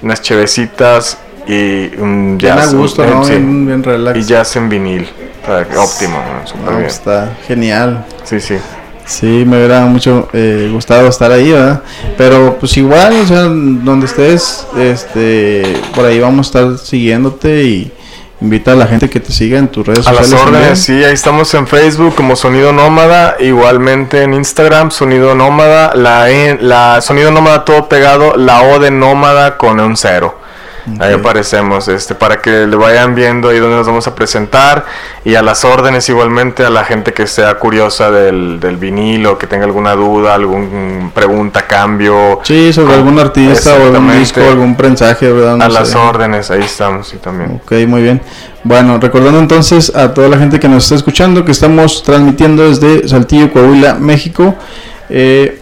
unas 0.02 0.20
chevecitas 0.22 1.18
y 1.46 1.94
un 1.98 2.36
Bien 2.38 2.52
a 2.54 2.56
jazz. 2.56 2.74
gusto, 2.74 3.02
un- 3.02 3.10
¿no? 3.10 3.24
sí, 3.24 3.32
Bien, 3.32 3.66
bien 3.66 3.82
relax. 3.84 4.18
y 4.18 4.22
jazz 4.24 4.56
en 4.56 4.68
vinil, 4.68 5.08
o 5.42 5.46
sea, 5.46 5.80
óptimo, 5.80 6.18
¿no? 6.18 6.46
Súper 6.46 6.64
No, 6.64 6.76
bien. 6.78 6.86
está 6.86 7.36
genial. 7.46 8.04
Sí, 8.24 8.40
sí. 8.40 8.56
Sí, 9.06 9.44
me 9.46 9.56
hubiera 9.58 9.80
mucho 9.86 10.28
eh, 10.32 10.68
gustado 10.72 11.08
estar 11.08 11.30
ahí, 11.32 11.50
¿verdad? 11.52 11.82
Pero 12.16 12.56
pues 12.60 12.76
igual, 12.76 13.12
o 13.22 13.26
sea, 13.26 13.42
donde 13.42 14.06
estés, 14.06 14.66
este, 14.76 15.62
por 15.94 16.04
ahí 16.04 16.20
vamos 16.20 16.46
a 16.46 16.48
estar 16.58 16.78
siguiéndote 16.78 17.62
y 17.62 17.92
invita 18.40 18.72
a 18.72 18.74
la 18.74 18.86
gente 18.86 19.10
que 19.10 19.20
te 19.20 19.32
siga 19.32 19.58
en 19.58 19.68
tus 19.68 19.86
redes 19.86 20.06
A 20.06 20.12
las 20.12 20.28
sociales. 20.28 20.54
órdenes, 20.56 20.78
sí, 20.78 21.04
ahí 21.04 21.12
estamos 21.12 21.52
en 21.54 21.66
Facebook 21.66 22.14
como 22.14 22.36
Sonido 22.36 22.72
Nómada, 22.72 23.36
igualmente 23.38 24.22
en 24.22 24.32
Instagram 24.34 24.90
Sonido 24.90 25.34
Nómada, 25.34 25.92
la, 25.94 26.30
E- 26.30 26.58
la 26.60 27.00
Sonido 27.02 27.30
Nómada 27.30 27.64
todo 27.64 27.88
pegado, 27.88 28.36
la 28.36 28.62
O 28.62 28.78
de 28.78 28.90
Nómada 28.90 29.58
con 29.58 29.78
un 29.78 29.96
cero. 29.96 30.39
Ahí 30.98 31.12
aparecemos, 31.12 31.88
este, 31.88 32.14
para 32.14 32.40
que 32.40 32.66
le 32.66 32.76
vayan 32.76 33.14
viendo 33.14 33.48
ahí 33.48 33.58
donde 33.58 33.76
nos 33.76 33.86
vamos 33.86 34.06
a 34.06 34.14
presentar 34.14 34.86
y 35.24 35.34
a 35.34 35.42
las 35.42 35.64
órdenes 35.64 36.08
igualmente 36.08 36.64
a 36.64 36.70
la 36.70 36.84
gente 36.84 37.12
que 37.12 37.26
sea 37.26 37.54
curiosa 37.54 38.10
del, 38.10 38.58
del 38.60 38.76
vinilo, 38.76 39.38
que 39.38 39.46
tenga 39.46 39.64
alguna 39.64 39.94
duda, 39.94 40.34
alguna 40.34 41.10
pregunta, 41.14 41.66
cambio. 41.66 42.40
Sí, 42.42 42.72
sobre 42.72 42.94
algún 42.94 43.18
artista 43.18 43.74
o 43.74 43.84
algún 43.84 44.18
disco, 44.18 44.40
algún 44.40 44.76
prensaje, 44.76 45.30
¿verdad? 45.30 45.56
No 45.56 45.64
a 45.64 45.68
las 45.68 45.94
órdenes, 45.94 46.50
ahí 46.50 46.62
estamos, 46.62 47.08
sí, 47.08 47.18
también. 47.18 47.60
Ok, 47.62 47.72
muy 47.86 48.02
bien. 48.02 48.20
Bueno, 48.62 48.98
recordando 48.98 49.38
entonces 49.38 49.94
a 49.94 50.12
toda 50.12 50.28
la 50.28 50.38
gente 50.38 50.60
que 50.60 50.68
nos 50.68 50.84
está 50.84 50.96
escuchando 50.96 51.44
que 51.44 51.52
estamos 51.52 52.02
transmitiendo 52.02 52.68
desde 52.68 53.08
Saltillo, 53.08 53.52
Coahuila, 53.52 53.94
México. 53.94 54.54
Eh, 55.08 55.59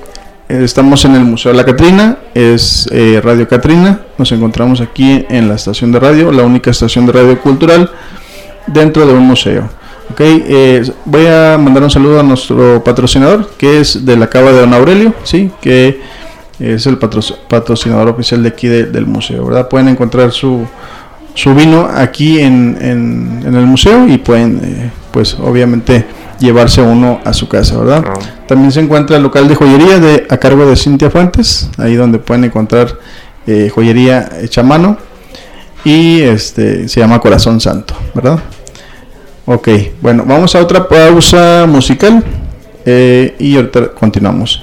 estamos 0.49 1.05
en 1.05 1.15
el 1.15 1.25
Museo 1.25 1.53
La 1.53 1.65
Catrina, 1.65 2.19
es 2.35 2.89
eh, 2.93 3.21
Radio 3.23 3.47
Catrina. 3.49 4.01
Nos 4.17 4.33
encontramos 4.33 4.81
aquí 4.81 5.25
en 5.29 5.49
la 5.49 5.55
estación 5.55 5.93
de 5.93 6.01
radio, 6.01 6.33
la 6.33 6.43
única 6.45 6.71
estación 6.71 7.07
de 7.07 7.13
radio 7.13 7.41
cultural 7.41 7.91
dentro 8.67 9.07
de 9.07 9.13
un 9.13 9.23
museo. 9.25 9.69
Ok, 10.11 10.21
eh, 10.21 10.91
voy 11.05 11.27
a 11.27 11.59
mandar 11.59 11.83
un 11.83 11.91
saludo 11.91 12.19
a 12.19 12.23
nuestro 12.23 12.83
patrocinador, 12.83 13.51
que 13.59 13.81
es 13.81 14.07
de 14.07 14.17
la 14.17 14.29
Cava 14.29 14.53
de 14.53 14.61
Don 14.61 14.73
Aurelio, 14.73 15.15
sí, 15.23 15.51
que 15.61 16.01
es 16.59 16.87
el 16.87 16.97
patro- 16.97 17.21
patrocinador 17.49 18.09
oficial 18.09 18.43
de 18.43 18.49
aquí 18.49 18.69
de- 18.69 18.87
del 18.87 19.05
museo, 19.07 19.45
¿verdad? 19.45 19.69
Pueden 19.69 19.89
encontrar 19.89 20.33
su, 20.33 20.67
vino 21.55 21.87
aquí 21.95 22.41
en 22.41 22.79
el 23.45 23.67
museo 23.67 24.09
y 24.09 24.17
pueden, 24.19 24.61
eh, 24.65 24.91
pues 25.13 25.35
obviamente, 25.35 26.07
llevarse 26.39 26.81
uno 26.83 27.21
a 27.25 27.33
su 27.33 27.49
casa, 27.49 27.77
¿verdad? 27.79 28.05
Ah. 28.07 28.15
También 28.47 28.73
se 28.73 28.81
encuentra 28.81 29.17
el 29.17 29.23
local 29.23 29.49
de 29.49 29.55
joyería 29.55 29.99
de, 29.99 30.27
a 30.31 30.37
cargo 30.39 30.67
de 30.67 30.77
Cintia 30.77 31.11
Fuentes, 31.11 31.69
ahí 31.79 31.95
donde 31.95 32.19
pueden 32.19 32.45
encontrar 32.45 32.95
eh, 33.47 33.71
joyería 33.75 34.29
hecha 34.43 34.61
a 34.61 34.65
mano 34.65 34.97
y 35.85 36.21
este 36.21 36.89
se 36.89 37.01
llama 37.01 37.19
Corazón 37.21 37.61
Santo, 37.61 37.95
¿verdad? 38.15 38.39
Ok, 39.47 39.69
bueno, 40.03 40.25
vamos 40.27 40.55
a 40.55 40.61
otra 40.61 40.87
pausa 40.89 41.65
musical 41.69 42.23
eh, 42.85 43.35
y 43.39 43.57
ahorita 43.57 43.89
continuamos. 43.93 44.63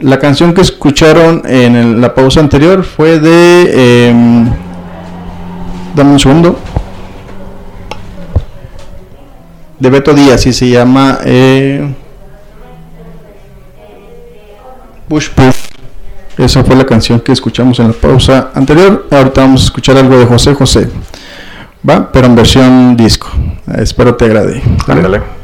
La 0.00 0.18
canción 0.18 0.52
que 0.54 0.60
escucharon 0.60 1.42
en 1.46 1.74
el- 1.76 2.00
la 2.00 2.14
pausa 2.14 2.40
anterior 2.40 2.84
fue 2.84 3.18
de... 3.18 4.08
em, 4.08 4.48
dame 5.96 6.12
un 6.12 6.18
segundo. 6.20 6.58
De 9.78 9.90
Beto 9.90 10.14
Díaz 10.14 10.46
y 10.46 10.52
se 10.52 10.68
llama... 10.68 11.18
eh, 11.24 11.94
Push 15.08 15.30
Push. 15.30 15.56
Esa 16.38 16.64
fue 16.64 16.74
la 16.74 16.84
canción 16.84 17.20
que 17.20 17.32
escuchamos 17.32 17.78
en 17.78 17.88
la 17.88 17.92
pausa 17.92 18.50
anterior. 18.54 19.06
Ahorita 19.10 19.42
vamos 19.42 19.62
a 19.62 19.64
escuchar 19.66 19.96
algo 19.96 20.18
de 20.18 20.26
José 20.26 20.54
José. 20.54 20.88
Va, 21.88 22.10
pero 22.10 22.26
en 22.26 22.34
versión 22.34 22.96
disco. 22.96 23.28
Espero 23.76 24.14
te 24.16 24.24
agrade. 24.24 24.62
Ándale. 24.88 25.43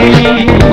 Conociéndote 0.00 0.56
así. 0.56 0.69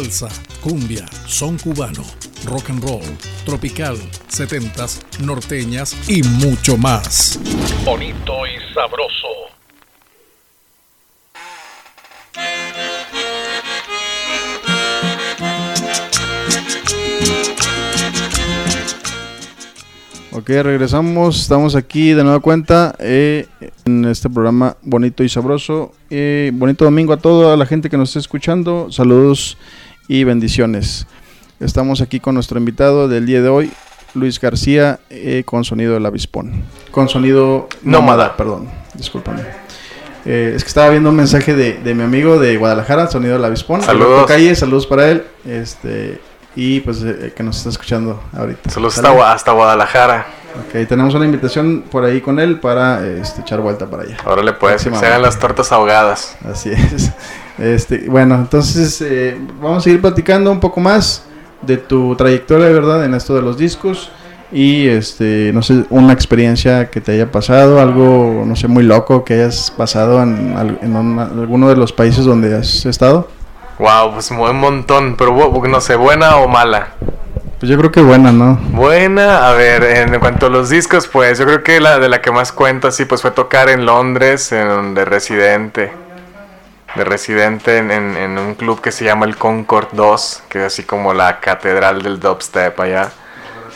Salsa, 0.00 0.28
cumbia, 0.62 1.04
son 1.26 1.58
cubano, 1.58 2.02
rock 2.46 2.70
and 2.70 2.82
roll, 2.82 3.02
tropical, 3.44 3.96
setentas, 4.28 5.00
norteñas 5.22 5.94
y 6.08 6.22
mucho 6.22 6.78
más. 6.78 7.38
Bonito 7.84 8.46
y 8.46 8.74
sabroso. 8.74 9.50
Ok, 20.32 20.48
regresamos. 20.48 21.42
Estamos 21.42 21.76
aquí 21.76 22.12
de 22.12 22.24
nueva 22.24 22.40
cuenta 22.40 22.94
eh, 22.98 23.46
en 23.84 24.06
este 24.06 24.30
programa 24.30 24.76
bonito 24.80 25.22
y 25.22 25.28
sabroso. 25.28 25.92
Eh, 26.08 26.50
bonito 26.54 26.84
domingo 26.86 27.12
a 27.12 27.18
toda 27.18 27.56
la 27.58 27.66
gente 27.66 27.90
que 27.90 27.98
nos 27.98 28.08
está 28.10 28.20
escuchando. 28.20 28.90
Saludos 28.90 29.58
y 30.10 30.24
bendiciones. 30.24 31.06
Estamos 31.60 32.00
aquí 32.00 32.18
con 32.18 32.34
nuestro 32.34 32.58
invitado 32.58 33.06
del 33.06 33.26
día 33.26 33.42
de 33.42 33.48
hoy, 33.48 33.70
Luis 34.14 34.40
García, 34.40 34.98
eh, 35.08 35.44
con 35.46 35.62
sonido 35.62 35.94
del 35.94 36.04
avispón. 36.04 36.64
Con 36.90 37.08
sonido 37.08 37.68
nómada, 37.84 38.36
perdón. 38.36 38.68
Discúlpame. 38.94 39.42
Eh, 40.24 40.54
es 40.56 40.64
que 40.64 40.68
estaba 40.68 40.88
viendo 40.88 41.10
un 41.10 41.16
mensaje 41.16 41.54
de, 41.54 41.74
de 41.74 41.94
mi 41.94 42.02
amigo 42.02 42.40
de 42.40 42.56
Guadalajara, 42.56 43.08
sonido 43.08 43.34
del 43.34 43.44
avispón. 43.44 43.82
Saludos. 43.82 44.26
Calle, 44.26 44.52
saludos 44.56 44.84
para 44.84 45.08
él. 45.08 45.22
Este, 45.46 46.20
y 46.56 46.80
pues 46.80 47.04
eh, 47.04 47.32
que 47.36 47.44
nos 47.44 47.58
está 47.58 47.68
escuchando 47.68 48.20
ahorita. 48.36 48.68
Saludos 48.68 48.98
hasta, 48.98 49.32
hasta 49.32 49.52
Guadalajara. 49.52 50.26
Ok, 50.66 50.88
tenemos 50.88 51.14
una 51.14 51.24
invitación 51.24 51.84
por 51.88 52.04
ahí 52.04 52.20
con 52.20 52.40
él 52.40 52.58
para 52.58 53.06
este, 53.06 53.42
echar 53.42 53.60
vuelta 53.60 53.88
para 53.88 54.02
allá. 54.02 54.16
Órale, 54.26 54.54
pues, 54.54 54.82
que 54.82 54.90
se 54.90 55.06
hagan 55.06 55.22
las 55.22 55.38
tortas 55.38 55.70
ahogadas. 55.70 56.36
Así 56.44 56.72
es. 56.72 57.12
Este, 57.60 58.08
bueno, 58.08 58.34
entonces 58.36 59.00
eh, 59.02 59.36
vamos 59.60 59.78
a 59.78 59.80
seguir 59.82 60.00
platicando 60.00 60.50
un 60.50 60.60
poco 60.60 60.80
más 60.80 61.24
de 61.62 61.76
tu 61.76 62.16
trayectoria, 62.16 62.68
¿verdad? 62.70 63.04
En 63.04 63.14
esto 63.14 63.34
de 63.34 63.42
los 63.42 63.58
discos. 63.58 64.10
Y 64.52 64.88
este, 64.88 65.52
no 65.54 65.62
sé, 65.62 65.84
una 65.90 66.12
experiencia 66.12 66.90
que 66.90 67.00
te 67.00 67.12
haya 67.12 67.30
pasado, 67.30 67.80
algo, 67.80 68.42
no 68.44 68.56
sé, 68.56 68.66
muy 68.66 68.82
loco 68.82 69.24
que 69.24 69.34
hayas 69.34 69.70
pasado 69.70 70.20
en, 70.22 70.54
al- 70.56 70.78
en 70.82 70.96
una- 70.96 71.24
alguno 71.26 71.68
de 71.68 71.76
los 71.76 71.92
países 71.92 72.24
donde 72.24 72.56
has 72.56 72.84
estado. 72.86 73.28
Wow, 73.78 74.12
pues 74.14 74.30
un 74.30 74.56
montón, 74.58 75.14
pero 75.16 75.32
no 75.68 75.80
sé, 75.80 75.94
buena 75.94 76.36
o 76.38 76.48
mala. 76.48 76.88
Pues 77.60 77.70
yo 77.70 77.78
creo 77.78 77.92
que 77.92 78.00
buena, 78.00 78.32
¿no? 78.32 78.58
Buena, 78.72 79.48
a 79.48 79.52
ver, 79.52 79.84
en 79.84 80.18
cuanto 80.18 80.46
a 80.46 80.48
los 80.50 80.68
discos, 80.70 81.06
pues 81.06 81.38
yo 81.38 81.44
creo 81.44 81.62
que 81.62 81.78
la 81.78 81.98
de 81.98 82.08
la 82.08 82.20
que 82.20 82.30
más 82.32 82.52
cuento 82.52 82.88
así, 82.88 83.04
pues 83.04 83.20
fue 83.22 83.30
tocar 83.30 83.68
en 83.68 83.86
Londres, 83.86 84.50
en 84.52 84.94
de 84.94 85.04
residente. 85.04 85.92
De 86.96 87.04
residente 87.04 87.78
en, 87.78 87.90
en- 87.90 88.16
en 88.16 88.38
un 88.38 88.54
club 88.54 88.80
que 88.80 88.90
se 88.90 89.04
llama 89.04 89.24
el 89.26 89.36
Concord 89.36 89.88
2, 89.92 90.42
que 90.48 90.58
es 90.60 90.64
así 90.72 90.82
como 90.82 91.14
la 91.14 91.38
catedral 91.40 92.02
del 92.02 92.18
dubstep 92.18 92.78
allá. 92.80 93.10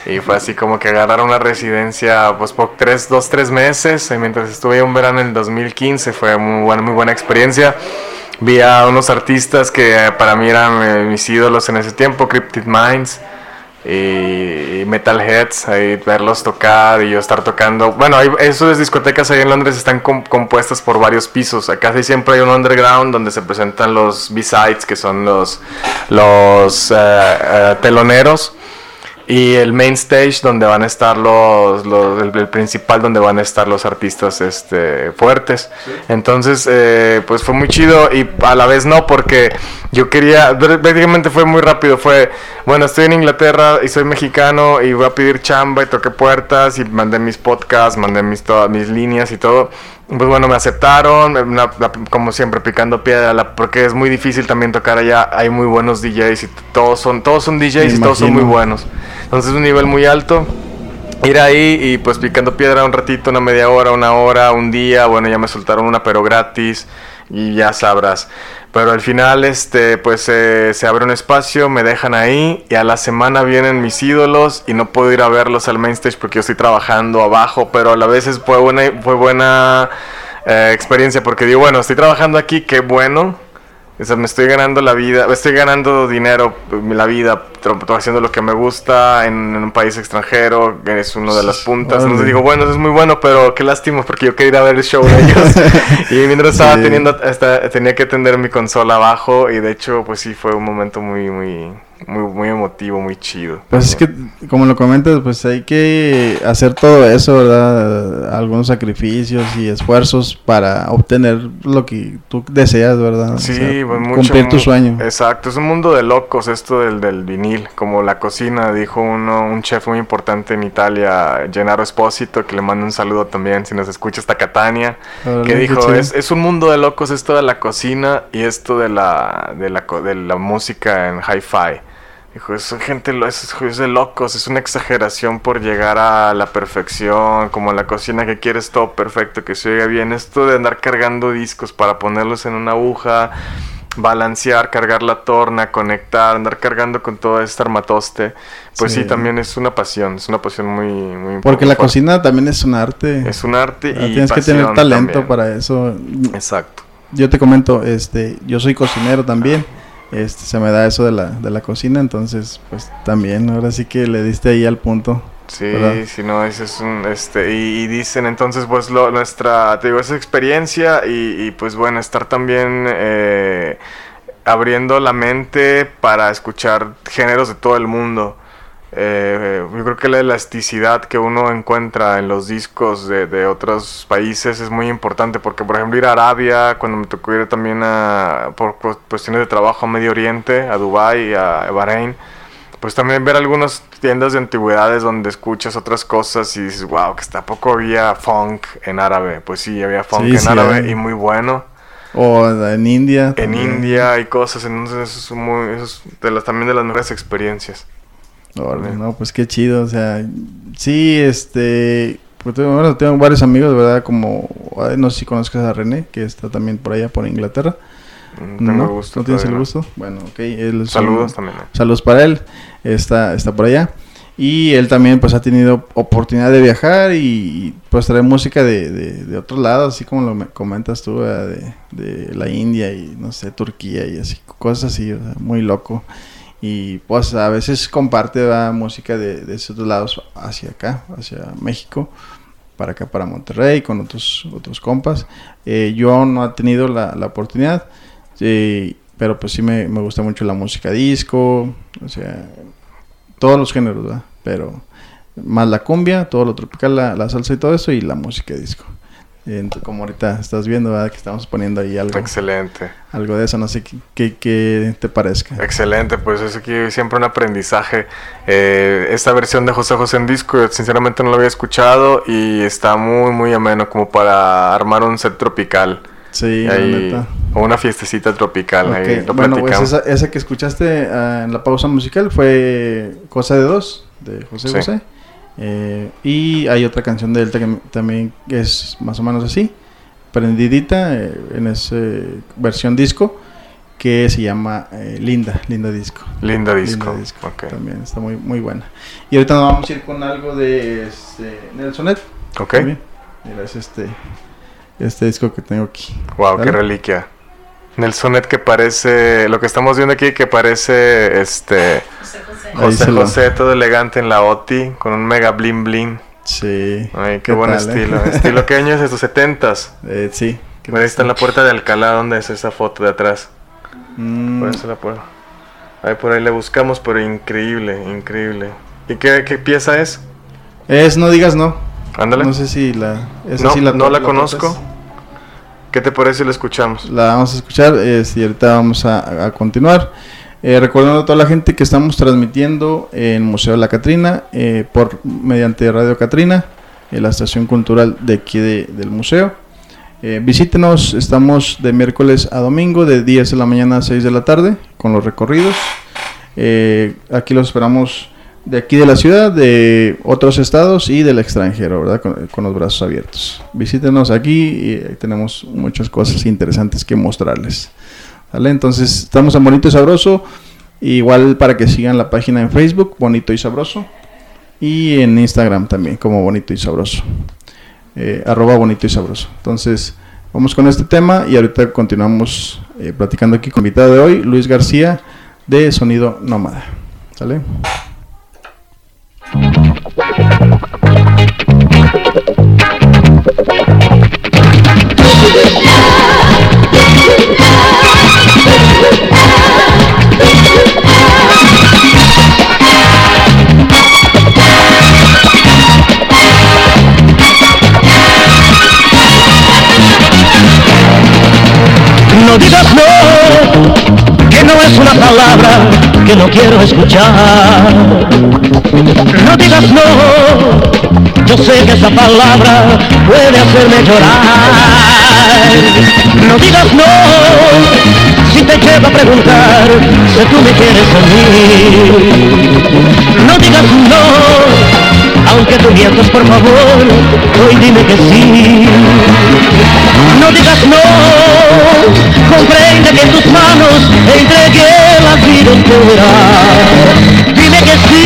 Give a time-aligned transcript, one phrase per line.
[0.07, 4.11] Y fue así como que agarrar una residencia, pues por tres, dos, tres meses.
[4.11, 7.75] Y mientras estuve un verano en el 2015, fue muy buena, muy buena experiencia.
[8.41, 12.29] Vi a unos artistas que eh, para mí eran eh, mis ídolos en ese tiempo,
[12.29, 13.21] Cryptid Minds
[13.85, 17.93] y, Metalheads, ahí verlos tocar y yo estar tocando.
[17.93, 21.69] Bueno, hay, esas discotecas ahí en Londres están com- compuestas por varios pisos.
[21.69, 25.61] Acá siempre hay un underground donde se presentan los B-sides, que son los,
[26.09, 28.53] los eh, eh, teloneros.
[29.27, 33.39] Y el main stage donde van a estar los, los- el, el principal donde van
[33.39, 35.71] a estar los artistas este, fuertes.
[36.11, 39.51] Entonces, eh, pues fue muy chido y a la vez no, porque
[39.93, 42.31] yo quería, pr- prácticamente fue muy rápido, fue,
[42.67, 46.79] bueno, estoy en Inglaterra y soy mexicano y voy a pedir chamba y toqué puertas
[46.79, 49.71] y mandé mis podcasts, mandé mis, todas mis líneas y todo.
[50.07, 51.71] Pues bueno, me aceptaron, una-
[52.11, 55.31] como siempre, picando piedra, la- porque es muy difícil también tocar allá.
[55.33, 58.43] Hay muy buenos DJs y todos son, todos son DJs Me y todos son muy
[58.43, 58.87] buenos.
[59.25, 60.47] Entonces es un nivel muy alto.
[61.23, 65.07] Ir ahí y pues picando piedra un ratito, una media hora, una hora, un día,
[65.07, 66.87] bueno, ya me soltaron una pero gratis
[67.31, 68.29] y ya sabrás.
[68.73, 72.97] Pero al final, este, pues se abre un espacio, me dejan ahí y a la
[72.97, 76.41] semana vienen mis ídolos y no puedo ir a verlos al main stage porque yo
[76.41, 79.91] estoy trabajando abajo, pero a la vez fue buena, fue buena
[80.45, 83.39] eh, experiencia porque digo, bueno, estoy trabajando aquí, qué bueno.
[83.97, 87.45] O me estoy ganando la vida, estoy ganando dinero, la vida,
[87.97, 92.03] haciendo lo que me gusta en, en un país extranjero, es uno de las puntas.
[92.03, 94.63] Entonces digo, bueno, eso es muy bueno, pero qué lástima porque yo quería ir a
[94.63, 95.55] ver el show de ellos.
[96.11, 96.83] y mientras estaba Sí.
[96.83, 100.65] teniendo, hasta, tenía que atender mi consola abajo y de hecho, pues sí, fue un
[100.65, 101.71] momento muy, muy,
[102.07, 103.61] muy, muy emotivo, muy chido.
[103.71, 104.09] Pues es que,
[104.49, 108.35] como lo comentas, pues hay que hacer todo eso, ¿verdad?
[108.37, 113.35] Algunos sacrificios y esfuerzos para obtener lo que tú deseas, ¿verdad?
[113.35, 114.99] O Sí, sea, pues mucho, cumplir tu sueño.
[115.01, 119.47] Exacto, es un mundo de locos esto del, del vinil, como la cocina, dijo uno,
[119.47, 123.75] un chef muy importante en Italia, Gennaro Espósito, que le mando un saludo también, si
[123.75, 124.99] nos escucha hasta Catania,
[125.45, 128.89] que dijo, es, es un mundo de locos esto de la cocina y esto de
[128.89, 131.81] la, de la, de la música en hi-fi.
[132.35, 137.49] Dijo, es gente, es, es de locos, es una exageración por llegar a la perfección,
[137.51, 140.13] como la cocina que quieres todo perfecto, que se oiga bien.
[140.13, 143.31] Esto de andar cargando discos para ponerlos en una aguja,
[143.97, 148.35] balancear, cargar la torna, conectar, andar cargando con todo este armatoste,
[148.77, 149.07] pues sí, Sí.
[149.07, 152.75] también es una pasión, es una pasión muy, muy Porque la cocina también es un
[152.75, 153.29] arte.
[153.29, 154.09] es un arte ¿verdad?
[154.09, 155.29] y Tienes que tener talento también.
[155.29, 155.95] para eso.
[156.33, 156.83] Exacto.
[157.13, 159.65] Yo te comento, este, yo soy cocinero también.
[160.13, 163.85] Este, se me da eso de la, de la cocina, entonces, pues también, ahora sí
[163.85, 165.23] que le diste ahí al punto.
[165.47, 166.05] Sí, ¿verdad?
[166.07, 170.01] si no, ese es un, este, y, y dicen entonces, pues, lo, nuestra, te digo,
[170.01, 173.79] esa experiencia y, y, pues, bueno, estar también eh,
[174.45, 178.37] abriendo la mente para escuchar géneros de todo el mundo.
[178.93, 184.07] Eh, yo creo que la elasticidad que uno encuentra en los discos de, de otros
[184.09, 187.83] países es muy importante porque, por ejemplo, ir a Arabia, cuando me tocó ir también
[187.85, 192.17] a, por cu- cuestiones de trabajo a Medio Oriente, a Dubái, a Bahrein,
[192.85, 197.23] pues también ver algunas tiendas de antigüedades donde escuchas otras cosas y dices, wow, que
[197.23, 199.41] hasta poco había funk en árabe.
[199.41, 200.91] Pues sí, había funk Sí, en sí árabe hay.
[200.91, 201.65] y muy bueno.
[202.13, 203.29] O en India.
[203.29, 203.77] En también.
[203.77, 207.11] India hay cosas, entonces eso es, muy, eso es de las, también de las mejores
[207.11, 207.87] experiencias.
[208.55, 210.23] No, pues qué chido, o sea,
[210.77, 214.03] sí, este, pues tengo, bueno, tengo varios amigos, ¿verdad?
[214.03, 214.47] Como,
[214.99, 217.77] no sé si conozcas a René, que está también por allá, por Inglaterra.
[218.41, 218.85] Mm, Tengo ¿No?
[218.85, 219.21] el gusto.
[219.21, 219.59] ¿No tienes el todavía no.
[219.61, 219.87] gusto?
[219.97, 220.39] Bueno, ok.
[220.41, 221.57] él Saludos un- también.
[221.59, 221.63] ¿eh?
[221.73, 222.41] Saludos para él,
[222.83, 223.91] está, está por allá.
[224.37, 229.25] Y él también pues ha tenido oportunidad de viajar y pues traer música de, de,
[229.25, 233.31] de otros lados, así como lo me- comentas tú, de, de la India y no
[233.31, 236.03] sé, Turquía y así, cosas así, o sea, muy loco.
[236.61, 238.73] Y pues a veces comparte ¿verdad?
[238.73, 242.09] música de, de esos dos lados hacia acá, hacia México,
[242.77, 245.27] para acá, para Monterrey, con otros, otros compas.
[245.65, 247.85] Eh, yo no he tenido la, la oportunidad,
[248.41, 251.75] eh, pero pues sí me, me gusta mucho la música disco,
[252.05, 252.47] o sea,
[253.39, 254.23] todos los géneros, ¿verdad?
[254.43, 254.83] Pero
[255.37, 258.55] más la cumbia, todo lo tropical, la, la salsa y todo eso, y la música
[258.55, 258.85] disco.
[259.83, 261.11] Como ahorita estás viendo, ¿verdad?
[261.11, 262.91] Que estamos poniendo ahí algo, Excelente.
[263.13, 265.63] algo de eso, no sé qué, qué- qué te parezca.
[265.63, 268.07] Excelente, pues es aquí siempre un aprendizaje.
[268.47, 272.63] Eh, esta versión de José José en disco, yo sinceramente no lo había escuchado y
[272.63, 276.01] está muy, muy ameno como para armar un set tropical.
[276.35, 277.27] Sí, la Ahí- neta.
[277.55, 281.53] o una fiestecita tropical, ahí Ok, lo Bueno, pues esa, esa que escuchaste ah, en
[281.53, 284.75] la pausa musical fue Cosa de Dos, de José Sí.
[284.75, 285.01] José.
[285.59, 289.71] Eh, y hay otra canción de él que también es más o menos así,
[290.33, 291.95] prendidita eh, en esa
[292.57, 293.41] versión disco,
[293.97, 296.23] que se llama eh, Linda, Linda Disco.
[296.43, 297.05] Linda disco.
[297.07, 297.47] Linda disco.
[297.47, 297.69] ok.
[297.69, 298.87] También está muy, muy buena.
[299.31, 302.21] Y ahorita nos vamos a ir con algo de este, Nelsonet.
[302.59, 302.75] Ok.
[302.83, 304.09] Mira, es este,
[304.99, 306.15] este disco que tengo aquí.
[306.37, 307.27] Wow, qué reliquia.
[307.97, 312.03] Nelsonet que parece, lo que estamos viendo aquí que parece este
[312.75, 316.21] José se lo- José todo elegante en la OTI con un mega bling bling.
[316.43, 317.09] Sí.
[317.15, 317.93] Ay, qué, buen tal, eh?
[318.03, 318.25] estilo.
[318.25, 319.95] ¿Estilo qué año es estos setentas?
[320.07, 320.59] Eh, sí.
[320.89, 323.49] Mira, ahí está en la puerta de Alcalá, ¿dónde es esa foto de atrás?
[324.17, 325.19] Mm, Por eso la puedo.
[326.03, 328.71] Ahí por ahí le buscamos, pero increíble, increíble.
[329.09, 330.21] ¿Y qué, qué pieza es?
[330.89, 331.77] es No Digas No.
[332.17, 332.45] Ándale.
[332.45, 333.29] No sé si la...
[333.49, 334.27] esa no, sí la, no la tocas.
[334.35, 334.79] conozco.
[335.91, 337.09] ¿Qué te parece si la escuchamos?
[337.11, 340.13] La vamos a escuchar eh, y ahorita vamos a, a continuar.
[340.63, 345.21] Eh, recordando a toda la gente que estamos transmitiendo en Museo La Catrina eh, por
[345.25, 346.65] mediante Radio Catrina,
[347.13, 349.53] eh, la estación cultural de aquí de- del museo.
[350.41, 354.43] Visítenos, estamos de miércoles a domingo de 10 de la mañana a 6 de la
[354.43, 355.75] tarde con los recorridos.
[357.31, 358.31] Aquí los esperamos
[358.65, 362.21] de aquí de la ciudad, de otros estados y del extranjero, ¿verdad?
[362.51, 363.63] Con, los brazos abiertos.
[363.73, 367.91] Visítenos aquí y tenemos muchas cosas interesantes que mostrarles.
[368.53, 368.71] ¿Vale?
[368.71, 370.45] Entonces, estamos en Bonito y Sabroso.
[371.01, 374.07] Igual para que sigan la página en Facebook, Bonito y Sabroso.
[374.81, 377.23] Y en Instagram también, como Bonito y Sabroso.
[378.17, 379.49] Eh, arroba Bonito y Sabroso.
[379.59, 380.15] Entonces,
[380.53, 384.43] vamos con este tema y ahorita continuamos eh, platicando aquí con el invitado de hoy,
[384.43, 385.21] Luis García,
[385.67, 386.85] de Sonido Nómada.
[387.37, 387.61] ¿Sale?
[389.55, 389.61] No
[412.59, 413.03] digas no,
[414.17, 414.24] que
[414.65, 415.71] no es una palabra
[416.27, 417.93] que no quiero escuchar.
[419.45, 420.01] No digas no,
[421.47, 425.05] yo sé que esa palabra puede hacerme llorar.
[426.49, 427.05] No digas no,
[428.53, 429.89] si te llevo a preguntar
[430.33, 431.45] si tú me quieres a mí.
[433.47, 434.23] No digas no,
[435.53, 436.97] aunque tú mientas por favor,
[437.67, 438.89] hoy dime que sí.
[440.41, 443.47] No digas no, comprende que tus
[444.39, 446.29] entregué la vida entera.
[447.47, 448.25] Dime que sí,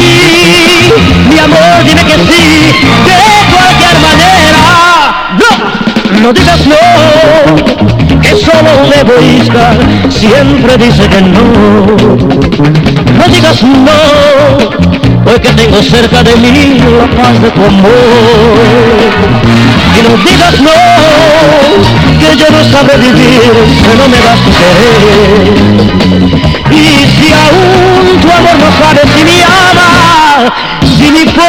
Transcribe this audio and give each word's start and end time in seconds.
mi 1.30 1.38
amor, 1.38 1.84
dime 1.84 2.02
que 2.04 2.14
sí, 2.14 2.72
de 3.06 3.18
cualquier 3.52 3.96
manera. 4.06 4.62
No, 5.40 5.50
no 6.20 6.28
digas 6.32 6.62
no, 6.66 6.82
que 8.20 8.32
solo 8.36 8.70
un 8.84 8.92
egoísta 8.92 9.64
siempre 10.08 10.76
dice 10.78 11.08
que 11.08 11.20
no. 11.20 11.44
No 13.18 13.24
digas 13.28 13.62
no, 13.62 13.98
porque 15.24 15.50
tengo 15.50 15.82
cerca 15.82 16.22
de 16.22 16.36
mí 16.36 16.80
la 16.98 17.06
paz 17.22 17.40
de 17.42 17.50
tu 17.50 17.64
amor. 17.64 17.88
Y 19.98 20.02
no 20.02 20.16
digas 20.22 20.60
no, 20.60 20.70
que 22.20 22.36
yo 22.36 22.46
no 22.50 22.62
sabré 22.70 22.96
vivir 22.98 23.40
si 23.74 23.96
no 23.96 24.08
me 24.08 24.18
das 24.18 24.38
tu 24.44 24.50
querer. 24.52 25.02
Y 26.70 27.06
si 27.16 27.32
aún 27.32 28.20
tu 28.20 28.30
amor 28.30 28.56
no 28.58 28.70
sabe 28.78 29.00
si 29.16 29.24
me 29.24 29.42
ama, 29.42 30.52
si 30.82 31.10
ni 31.10 31.24
por 31.32 31.44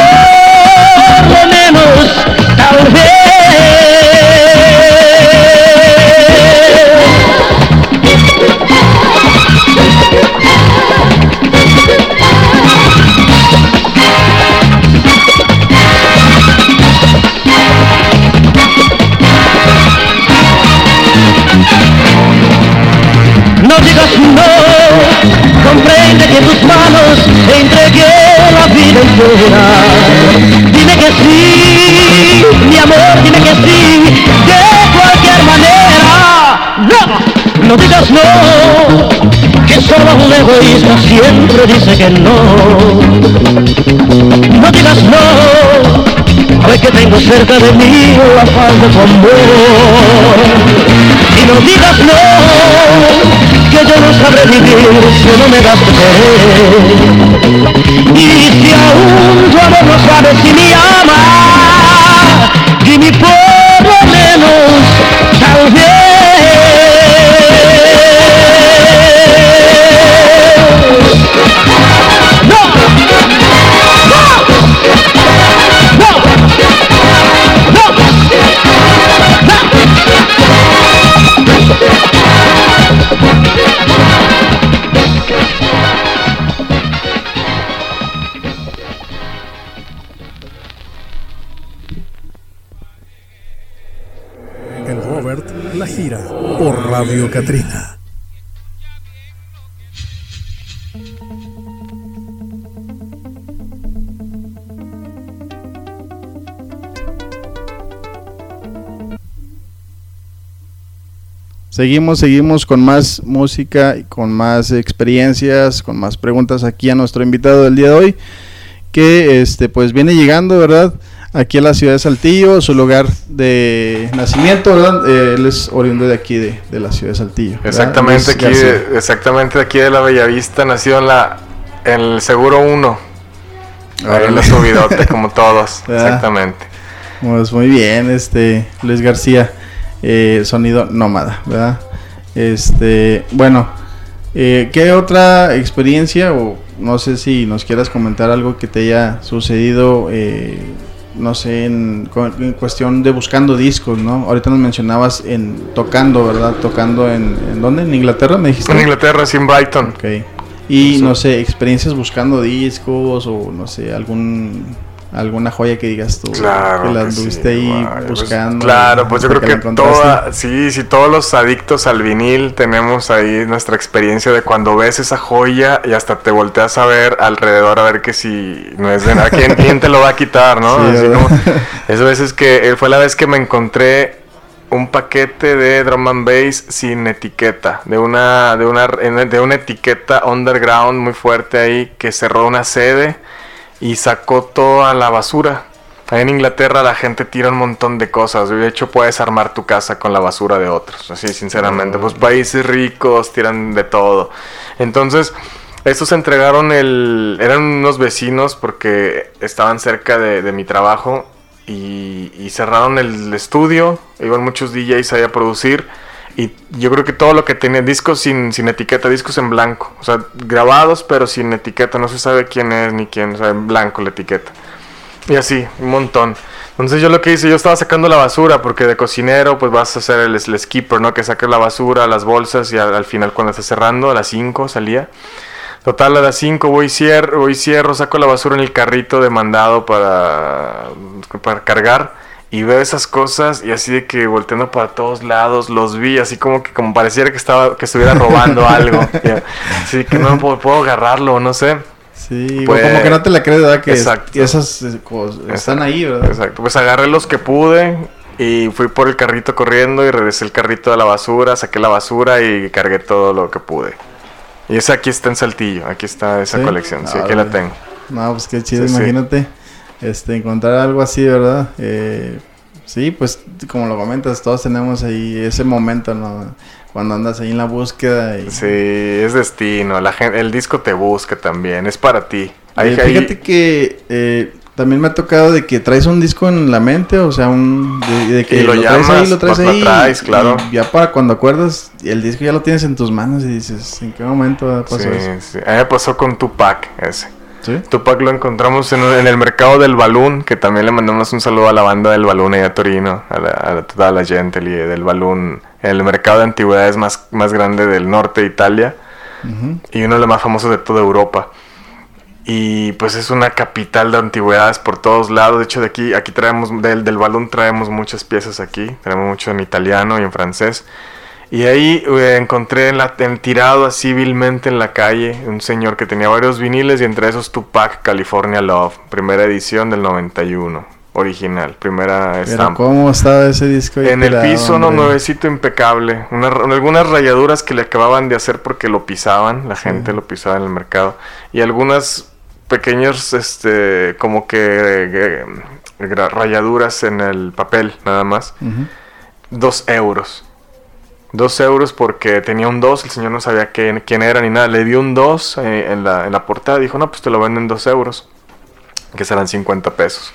lo 1.28 1.42
menos 1.46 2.26
tal 2.56 2.92
vez. 2.92 3.19
No 23.70 23.76
digas 23.86 24.12
no, 24.18 24.50
comprende 25.62 26.24
que 26.26 26.38
en 26.38 26.44
tus 26.44 26.60
manos 26.64 27.14
entregué 27.56 28.14
la 28.52 28.66
vida 28.74 29.00
entera. 29.00 29.64
Dime 30.72 30.94
que 30.96 31.08
sí, 31.22 32.44
mi 32.68 32.78
amor, 32.78 33.22
dime 33.22 33.38
que 33.38 33.54
sí, 33.62 33.82
de 34.48 34.60
cualquier 34.98 35.40
manera. 35.44 36.04
No, 36.90 37.02
no 37.68 37.76
digas 37.76 38.10
no, 38.10 38.26
que 39.68 39.80
solo 39.80 40.16
un 40.16 40.32
egoísta 40.32 40.98
siempre 41.06 41.66
dice 41.72 41.96
que 41.96 42.10
no. 42.10 42.36
No 44.60 44.70
digas 44.72 45.00
no, 45.04 46.68
hoy 46.68 46.78
que 46.78 46.90
tengo 46.90 47.20
cerca 47.20 47.54
de 47.54 47.72
mí 47.72 48.16
la 48.34 48.46
falta 48.46 48.86
de 48.86 48.92
tu 48.92 49.00
amor. 49.00 50.38
Y 51.40 51.46
no 51.46 51.54
digas 51.60 51.98
no, 52.00 53.49
que 53.70 53.78
yo 53.86 53.96
no 54.00 54.12
sabré 54.12 54.44
vivir 54.46 54.76
si 55.22 55.30
no 55.38 55.46
me 55.48 55.60
das 55.60 55.78
querer. 55.96 56.40
Y 58.14 58.18
si 58.18 58.72
aún 58.72 59.50
tu 59.50 59.58
amor 59.58 59.84
no 59.84 59.96
sabe 60.08 60.30
si 60.42 60.52
me 60.52 60.74
ama, 60.74 61.18
dime 62.84 63.12
por 63.12 63.86
lo 63.86 64.00
menos, 64.10 64.82
tal 65.38 65.70
vez. 65.72 65.99
Radio 97.02 97.30
Catrina. 97.30 97.98
Seguimos, 111.70 112.18
seguimos 112.18 112.66
con 112.66 112.84
más 112.84 113.22
música 113.24 113.96
con 114.10 114.30
más 114.30 114.70
experiencias, 114.70 115.82
con 115.82 115.96
más 115.96 116.18
preguntas 116.18 116.64
aquí 116.64 116.90
a 116.90 116.94
nuestro 116.94 117.22
invitado 117.22 117.64
del 117.64 117.76
día 117.76 117.88
de 117.88 117.94
hoy, 117.94 118.16
que 118.92 119.40
este 119.40 119.70
pues 119.70 119.94
viene 119.94 120.14
llegando, 120.14 120.58
¿verdad? 120.58 120.92
Aquí 121.32 121.58
a 121.58 121.60
la 121.60 121.74
ciudad 121.74 121.92
de 121.92 122.00
Saltillo, 122.00 122.60
su 122.60 122.74
lugar 122.74 123.06
de 123.28 124.10
nacimiento, 124.16 124.74
¿verdad? 124.74 125.08
Eh, 125.08 125.34
él 125.34 125.46
es 125.46 125.68
oriundo 125.72 126.08
de 126.08 126.14
aquí, 126.14 126.36
de, 126.36 126.60
de 126.70 126.80
la 126.80 126.90
ciudad 126.90 127.12
de 127.12 127.18
Saltillo. 127.18 127.56
¿verdad? 127.62 127.68
Exactamente 127.68 128.30
aquí, 128.32 128.46
de, 128.46 128.96
exactamente 128.96 129.60
aquí 129.60 129.78
de 129.78 129.90
la 129.90 130.00
Bellavista, 130.00 130.64
nació 130.64 130.98
en 130.98 131.06
la 131.06 131.38
en 131.84 132.00
el 132.00 132.20
Seguro 132.20 132.60
1. 132.60 132.98
Ahí 134.08 134.24
en 134.26 134.34
la 134.34 134.42
subidote, 134.42 135.06
como 135.06 135.30
todos. 135.34 135.82
¿Verdad? 135.86 136.06
Exactamente. 136.06 136.66
Pues 137.20 137.52
muy 137.52 137.68
bien, 137.68 138.10
este 138.10 138.66
Luis 138.82 139.00
García, 139.00 139.52
eh, 140.02 140.42
sonido 140.44 140.86
nómada, 140.86 141.42
¿verdad? 141.46 141.80
Este, 142.34 143.24
bueno, 143.32 143.68
eh, 144.34 144.70
¿qué 144.72 144.92
otra 144.92 145.54
experiencia 145.56 146.32
o 146.32 146.56
no 146.78 146.98
sé 146.98 147.16
si 147.16 147.44
nos 147.44 147.64
quieras 147.64 147.90
comentar 147.90 148.30
algo 148.30 148.56
que 148.56 148.66
te 148.66 148.80
haya 148.80 149.22
sucedido, 149.22 150.08
eh, 150.10 150.58
no 151.14 151.34
sé, 151.34 151.66
en, 151.66 152.08
en 152.38 152.52
cuestión 152.52 153.02
de 153.02 153.10
buscando 153.10 153.56
discos, 153.56 153.98
¿no? 153.98 154.24
Ahorita 154.26 154.50
nos 154.50 154.58
mencionabas 154.58 155.24
en 155.26 155.70
tocando, 155.74 156.26
¿verdad? 156.26 156.54
Tocando 156.62 157.10
en, 157.10 157.36
¿en 157.52 157.60
dónde? 157.60 157.82
¿En 157.82 157.94
Inglaterra 157.94 158.38
me 158.38 158.48
dijiste? 158.50 158.72
En 158.72 158.80
Inglaterra, 158.80 159.26
sí, 159.26 159.36
en 159.36 159.46
Brighton. 159.46 159.94
Ok. 159.96 160.04
Y 160.68 160.98
no 161.02 161.16
sé, 161.16 161.40
experiencias 161.40 161.94
buscando 161.94 162.40
discos 162.40 163.26
o 163.26 163.50
no 163.50 163.66
sé, 163.66 163.92
algún 163.92 164.64
alguna 165.12 165.50
joya 165.50 165.78
que 165.78 165.88
digas 165.88 166.20
tú 166.22 166.30
Claro. 166.32 166.84
que 166.84 166.88
la 166.94 167.00
que 167.00 167.06
anduviste 167.08 167.54
sí, 167.54 167.70
ahí 167.72 167.88
pues, 168.06 168.20
buscando. 168.20 168.64
claro, 168.64 169.08
pues 169.08 169.22
yo 169.22 169.28
creo 169.28 169.40
que 169.40 169.52
encontraste. 169.52 169.92
toda, 170.02 170.32
sí, 170.32 170.70
sí, 170.70 170.84
todos 170.84 171.10
los 171.10 171.34
adictos 171.34 171.86
al 171.86 172.02
vinil 172.02 172.54
tenemos 172.54 173.10
ahí 173.10 173.44
nuestra 173.46 173.74
experiencia 173.76 174.30
de 174.32 174.42
cuando 174.42 174.76
ves 174.76 175.00
esa 175.00 175.16
joya 175.16 175.80
y 175.84 175.92
hasta 175.92 176.18
te 176.20 176.30
volteas 176.30 176.78
a 176.78 176.86
ver 176.86 177.16
alrededor 177.20 177.78
a 177.80 177.82
ver 177.84 178.02
que 178.02 178.12
si 178.12 178.72
no 178.78 178.90
es 178.92 179.04
de 179.04 179.14
nada, 179.14 179.30
¿quién, 179.30 179.54
quién 179.54 179.80
te 179.80 179.88
lo 179.88 180.00
va 180.00 180.10
a 180.10 180.16
quitar, 180.16 180.60
no? 180.60 180.76
Sí, 180.92 180.96
Así 180.96 181.06
como- 181.08 181.28
es 182.10 182.32
que 182.32 182.70
eh, 182.70 182.76
fue 182.76 182.88
la 182.88 182.98
vez 182.98 183.16
que 183.16 183.26
me 183.26 183.36
encontré 183.36 184.20
un 184.70 184.88
paquete 184.88 185.56
de 185.56 185.82
drum 185.82 186.06
and 186.06 186.24
bass 186.26 186.64
sin 186.68 187.06
etiqueta, 187.08 187.80
de 187.84 187.98
una, 187.98 188.56
de 188.56 188.66
una, 188.66 188.86
de 188.86 189.40
una 189.40 189.56
etiqueta 189.56 190.22
underground 190.24 191.00
muy 191.00 191.12
fuerte 191.12 191.58
ahí 191.58 191.92
que 191.98 192.12
cerró 192.12 192.46
una 192.46 192.62
sede 192.62 193.16
y 193.80 193.96
sacó 193.96 194.44
toda 194.44 194.94
la 194.94 195.10
basura. 195.10 195.64
Ahí 196.08 196.22
en 196.22 196.28
Inglaterra 196.28 196.82
la 196.82 196.94
gente 196.94 197.24
tira 197.24 197.50
un 197.50 197.56
montón 197.56 197.98
de 197.98 198.10
cosas. 198.10 198.48
De 198.48 198.66
hecho, 198.66 198.90
puedes 198.90 199.20
armar 199.20 199.54
tu 199.54 199.64
casa 199.64 199.98
con 199.98 200.12
la 200.12 200.18
basura 200.18 200.58
de 200.58 200.68
otros. 200.68 201.10
Así, 201.10 201.28
sinceramente. 201.28 201.98
Pues 201.98 202.14
países 202.14 202.66
ricos 202.66 203.32
tiran 203.32 203.74
de 203.74 203.84
todo. 203.84 204.30
Entonces, 204.80 205.32
estos 205.84 206.10
entregaron 206.10 206.72
el... 206.72 207.38
Eran 207.40 207.62
unos 207.62 207.98
vecinos 207.98 208.56
porque 208.56 209.30
estaban 209.40 209.78
cerca 209.78 210.18
de, 210.18 210.42
de 210.42 210.52
mi 210.52 210.64
trabajo. 210.64 211.26
Y, 211.68 212.32
y 212.36 212.50
cerraron 212.50 212.98
el 212.98 213.32
estudio. 213.32 214.00
Iban 214.18 214.42
muchos 214.42 214.72
DJs 214.72 215.12
ahí 215.12 215.22
a 215.22 215.30
producir. 215.30 215.86
Y 216.40 216.50
yo 216.70 216.90
creo 216.90 217.04
que 217.04 217.12
todo 217.12 217.34
lo 217.34 217.44
que 217.44 217.54
tenía, 217.54 217.82
discos 217.82 218.20
sin, 218.20 218.50
sin 218.54 218.66
etiqueta, 218.66 219.10
discos 219.10 219.36
en 219.36 219.50
blanco. 219.50 219.92
O 220.00 220.04
sea, 220.04 220.24
grabados 220.32 221.02
pero 221.02 221.26
sin 221.26 221.52
etiqueta. 221.52 221.98
No 221.98 222.08
se 222.08 222.18
sabe 222.18 222.46
quién 222.46 222.72
es 222.72 222.94
ni 222.94 223.06
quién. 223.06 223.34
O 223.34 223.36
sea, 223.36 223.50
en 223.50 223.66
blanco 223.66 224.00
la 224.00 224.08
etiqueta. 224.08 224.50
Y 225.28 225.36
así, 225.36 225.66
un 225.80 225.90
montón. 225.90 226.34
Entonces 226.70 227.02
yo 227.02 227.10
lo 227.10 227.20
que 227.20 227.34
hice, 227.34 227.46
yo 227.50 227.56
estaba 227.56 227.76
sacando 227.76 228.08
la 228.08 228.16
basura, 228.16 228.62
porque 228.62 228.86
de 228.86 228.96
cocinero 228.96 229.58
pues 229.58 229.70
vas 229.70 229.94
a 229.96 229.98
hacer 229.98 230.20
el, 230.20 230.34
el 230.34 230.58
skipper, 230.58 230.98
¿no? 230.98 231.12
Que 231.12 231.22
saques 231.22 231.46
la 231.46 231.58
basura, 231.58 232.06
las 232.06 232.24
bolsas 232.24 232.72
y 232.72 232.78
al, 232.78 232.94
al 232.94 233.04
final 233.04 233.34
cuando 233.34 233.50
estás 233.50 233.66
cerrando, 233.66 234.10
a 234.10 234.14
las 234.14 234.28
5 234.28 234.66
salía. 234.66 235.10
Total, 235.84 236.16
a 236.16 236.22
las 236.22 236.36
5 236.36 236.70
voy 236.70 236.88
cierro, 236.88 237.40
voy 237.40 237.54
cierro, 237.54 237.94
saco 237.94 238.16
la 238.16 238.26
basura 238.26 238.54
en 238.54 238.62
el 238.62 238.72
carrito 238.72 239.20
de 239.20 239.28
mandado 239.28 239.84
para, 239.84 240.84
para 241.42 241.64
cargar. 241.64 242.14
Y 242.52 242.64
veo 242.64 242.80
esas 242.80 243.06
cosas 243.06 243.62
y 243.64 243.70
así 243.70 243.92
de 243.92 244.06
que 244.06 244.26
volteando 244.26 244.72
para 244.72 244.88
todos 244.88 245.22
lados, 245.22 245.70
los 245.70 245.96
vi 245.96 246.18
así 246.18 246.36
como 246.36 246.64
que 246.64 246.72
como 246.72 246.92
pareciera 246.92 247.30
que 247.30 247.36
estaba 247.36 247.76
que 247.76 247.84
estuviera 247.84 248.12
robando 248.14 248.66
algo. 248.68 249.00
Así 249.84 250.04
que 250.04 250.18
no 250.18 250.36
puedo, 250.38 250.58
puedo 250.58 250.82
agarrarlo, 250.82 251.38
no 251.38 251.54
sé. 251.54 251.78
Sí, 252.12 252.64
Pues- 252.66 252.82
como 252.82 253.02
que 253.04 253.10
no 253.10 253.22
te 253.22 253.30
la 253.30 253.42
crees, 253.44 253.60
¿verdad? 253.62 253.80
Que 253.80 253.92
Exacto. 253.92 254.42
esas 254.42 254.82
eh, 254.82 254.98
cosas 255.04 255.40
están 255.54 255.80
ahí, 255.80 256.04
¿verdad? 256.04 256.26
Exacto, 256.28 256.60
pues 256.62 256.74
agarré 256.74 257.06
los 257.06 257.26
que 257.28 257.38
pude 257.38 257.96
y 258.36 258.68
fui 258.74 258.88
por 258.88 259.06
el 259.08 259.14
carrito 259.14 259.54
corriendo 259.54 260.04
y 260.04 260.10
regresé 260.10 260.44
el 260.44 260.50
carrito 260.52 260.92
a 260.92 260.96
la 260.96 261.04
basura, 261.04 261.54
saqué 261.54 261.78
la 261.78 261.88
basura 261.88 262.42
y 262.42 262.68
cargué 262.70 262.98
todo 262.98 263.32
lo 263.32 263.48
que 263.50 263.60
pude. 263.60 263.94
Y 264.68 264.76
esa 264.76 264.94
aquí 264.94 265.08
está 265.10 265.28
en 265.28 265.36
Saltillo, 265.36 265.86
aquí 265.86 266.06
está 266.06 266.42
esa 266.42 266.58
¿Sí? 266.58 266.64
colección, 266.64 267.06
sí, 267.06 267.16
aquí 267.16 267.34
la 267.34 267.46
tengo. 267.48 267.72
No, 268.08 268.32
pues 268.32 268.48
qué 268.48 268.60
chido, 268.62 268.88
Sí, 268.88 268.94
sí. 268.94 269.46
Este, 270.00 270.36
encontrar 270.36 270.74
algo 270.78 271.02
así, 271.02 271.24
¿verdad? 271.24 271.70
Eh, 271.78 272.38
sí, 272.86 273.10
pues 273.10 273.40
como 273.68 273.86
lo 273.86 273.96
comentas, 273.98 274.40
todos 274.42 274.62
tenemos 274.62 275.02
ahí 275.02 275.36
ese 275.38 275.64
momento, 275.64 276.14
¿no? 276.14 276.54
Cuando 276.92 277.14
andas 277.14 277.40
ahí 277.40 277.50
en 277.52 277.58
la 277.58 277.66
búsqueda 277.66 278.38
y... 278.38 278.50
Sí, 278.50 278.66
es 278.66 279.32
destino, 279.34 280.00
la 280.00 280.12
gente, 280.12 280.40
el 280.40 280.50
disco 280.50 280.80
te 280.80 280.92
busca 280.92 281.36
también, 281.36 281.86
es 281.86 281.96
para 281.98 282.28
ti. 282.28 282.50
Ahí- 282.74 282.94
Eh, 282.94 283.00
ahí- 283.00 283.12
fíjate 283.14 283.38
que 283.40 284.00
eh, 284.08 284.54
también 284.74 285.00
me 285.00 285.08
ha 285.08 285.14
tocado 285.14 285.52
de 285.52 285.66
que 285.66 285.78
traes 285.78 286.06
un 286.06 286.18
disco 286.20 286.48
en 286.48 286.70
la 286.70 286.80
mente, 286.80 287.18
o 287.18 287.30
sea, 287.30 287.48
un 287.48 288.00
de, 288.00 288.34
de 288.36 288.44
que 288.46 288.56
Y 288.56 288.62
lo 288.64 288.72
traes 288.72 288.84
llamas, 289.06 289.10
ahí, 289.10 289.26
lo 289.28 289.38
traes 289.38 289.58
lo 289.58 289.70
ahí, 289.70 289.82
traes, 289.82 290.22
claro. 290.22 290.56
y 290.70 290.74
ya 290.76 290.90
para 290.90 291.12
cuando 291.12 291.34
acuerdas, 291.34 291.92
el 292.02 292.22
disco 292.22 292.42
ya 292.44 292.52
lo 292.52 292.62
tienes 292.62 292.82
en 292.84 292.96
tus 292.96 293.12
manos 293.12 293.44
y 293.44 293.48
dices, 293.48 294.00
¿en 294.02 294.12
qué 294.12 294.24
momento 294.24 294.84
pasó 294.88 294.98
sí, 295.04 295.08
eso? 295.12 295.30
sí. 295.52 295.58
A 295.64 295.70
mí 295.72 295.76
me 295.76 295.84
pasó 295.84 296.16
con 296.16 296.36
Tupac 296.38 296.88
ese. 296.98 297.28
¿Sí? 297.62 297.80
Tupac 297.88 298.20
lo 298.22 298.30
encontramos 298.30 298.92
en, 298.92 299.00
en 299.02 299.26
el 299.26 299.36
mercado 299.36 299.78
del 299.78 299.94
Balloon, 299.96 300.42
que 300.42 300.56
también 300.56 300.86
le 300.86 300.92
mandamos 300.92 301.32
un 301.32 301.40
saludo 301.40 301.68
a 301.68 301.72
la 301.72 301.82
banda 301.82 302.10
del 302.10 302.24
Balloon 302.24 302.54
allá 302.54 302.66
a 302.66 302.74
Torino, 302.74 303.22
a, 303.28 303.38
la, 303.38 303.50
a 303.50 303.82
toda 303.82 304.12
la 304.12 304.24
gente 304.24 304.60
del 304.60 305.04
Balloon, 305.04 305.62
el 305.82 306.02
mercado 306.02 306.38
de 306.38 306.44
antigüedades 306.44 306.96
más, 306.96 307.28
más 307.30 307.52
grande 307.52 307.86
del 307.86 308.08
norte 308.08 308.40
de 308.40 308.46
Italia 308.46 308.94
y 309.92 310.02
uno 310.02 310.14
de 310.14 310.20
los 310.20 310.28
más 310.28 310.42
famosos 310.42 310.70
de 310.70 310.78
toda 310.78 311.00
Europa. 311.00 311.48
Y 312.44 312.92
pues 312.92 313.14
es 313.14 313.30
una 313.30 313.50
capital 313.50 314.10
de 314.12 314.18
antigüedades 314.18 314.78
por 314.78 314.98
todos 314.98 315.30
lados. 315.30 315.58
De 315.58 315.64
hecho, 315.64 315.80
de 315.80 315.86
aquí, 315.86 316.14
aquí 316.14 316.32
traemos, 316.32 316.70
del, 316.82 317.04
del 317.04 317.18
Balloon 317.18 317.48
traemos 317.50 317.90
muchas 317.90 318.24
piezas 318.24 318.60
aquí. 318.60 318.96
Traemos 319.02 319.28
mucho 319.28 319.50
en 319.50 319.60
italiano 319.60 320.18
y 320.18 320.22
en 320.22 320.32
francés. 320.32 320.86
Y 321.52 321.64
ahí 321.64 322.04
eh, 322.06 322.36
encontré 322.40 322.88
en 322.88 322.98
la, 322.98 323.14
en- 323.18 323.38
tirado 323.38 323.84
así 323.84 324.12
vilmente 324.12 324.68
en 324.68 324.78
la 324.78 324.92
calle 324.92 325.36
un 325.46 325.60
señor 325.60 325.96
que 325.96 326.06
tenía 326.06 326.28
varios 326.28 326.60
viniles 326.60 327.00
y 327.00 327.04
entre 327.04 327.28
esos 327.28 327.50
Tupac 327.50 328.02
California 328.02 328.60
Love, 328.60 328.96
primera 329.08 329.42
edición 329.42 329.90
del 329.90 330.00
91, 330.02 330.86
original, 331.14 331.74
primera 331.76 332.30
Pero 332.34 332.44
estampa. 332.44 332.76
cómo 332.76 333.10
estaba 333.10 333.46
ese 333.46 333.66
disco 333.66 333.98
ahí 333.98 334.10
En 334.10 334.22
el 334.22 334.40
piso, 334.42 334.78
no, 334.78 334.92
nuevecito 334.92 335.48
impecable. 335.48 336.26
Una- 336.30 336.46
algunas 336.48 337.08
rayaduras 337.08 337.64
que 337.64 337.74
le 337.74 337.82
acababan 337.82 338.28
de 338.28 338.36
hacer 338.36 338.62
porque 338.62 338.88
lo 338.88 339.04
pisaban, 339.04 339.68
la 339.68 339.74
gente 339.74 340.12
lo 340.12 340.22
pisaba 340.28 340.56
en 340.56 340.62
el 340.62 340.68
mercado. 340.70 341.16
Y 341.52 341.62
algunas 341.62 342.30
pequeños, 342.68 343.32
este, 343.32 344.14
como 344.20 344.46
que 344.46 344.56
eh, 344.60 345.44
gra- 345.98 346.30
rayaduras 346.30 347.02
en 347.02 347.20
el 347.20 347.50
papel, 347.56 347.92
nada 348.04 348.22
más. 348.22 348.54
Dos 349.50 349.82
euros. 349.88 350.44
Dos 351.32 351.60
euros 351.60 351.92
porque 351.92 352.40
tenía 352.40 352.66
un 352.68 352.80
dos, 352.80 353.04
el 353.04 353.10
señor 353.10 353.30
no 353.30 353.40
sabía 353.40 353.70
quién, 353.70 354.02
quién 354.04 354.22
era 354.22 354.40
ni 354.40 354.50
nada. 354.50 354.66
Le 354.68 354.84
dio 354.84 354.98
un 355.00 355.14
dos 355.14 355.56
eh, 355.58 355.92
en, 355.92 356.02
la, 356.04 356.26
en 356.26 356.32
la 356.32 356.44
portada. 356.46 356.78
Dijo, 356.78 356.98
no, 356.98 357.08
pues 357.10 357.22
te 357.22 357.30
lo 357.30 357.38
venden 357.38 357.68
dos 357.68 357.86
euros. 357.86 358.28
Que 359.16 359.24
serán 359.24 359.46
50 359.48 359.90
pesos. 359.94 360.32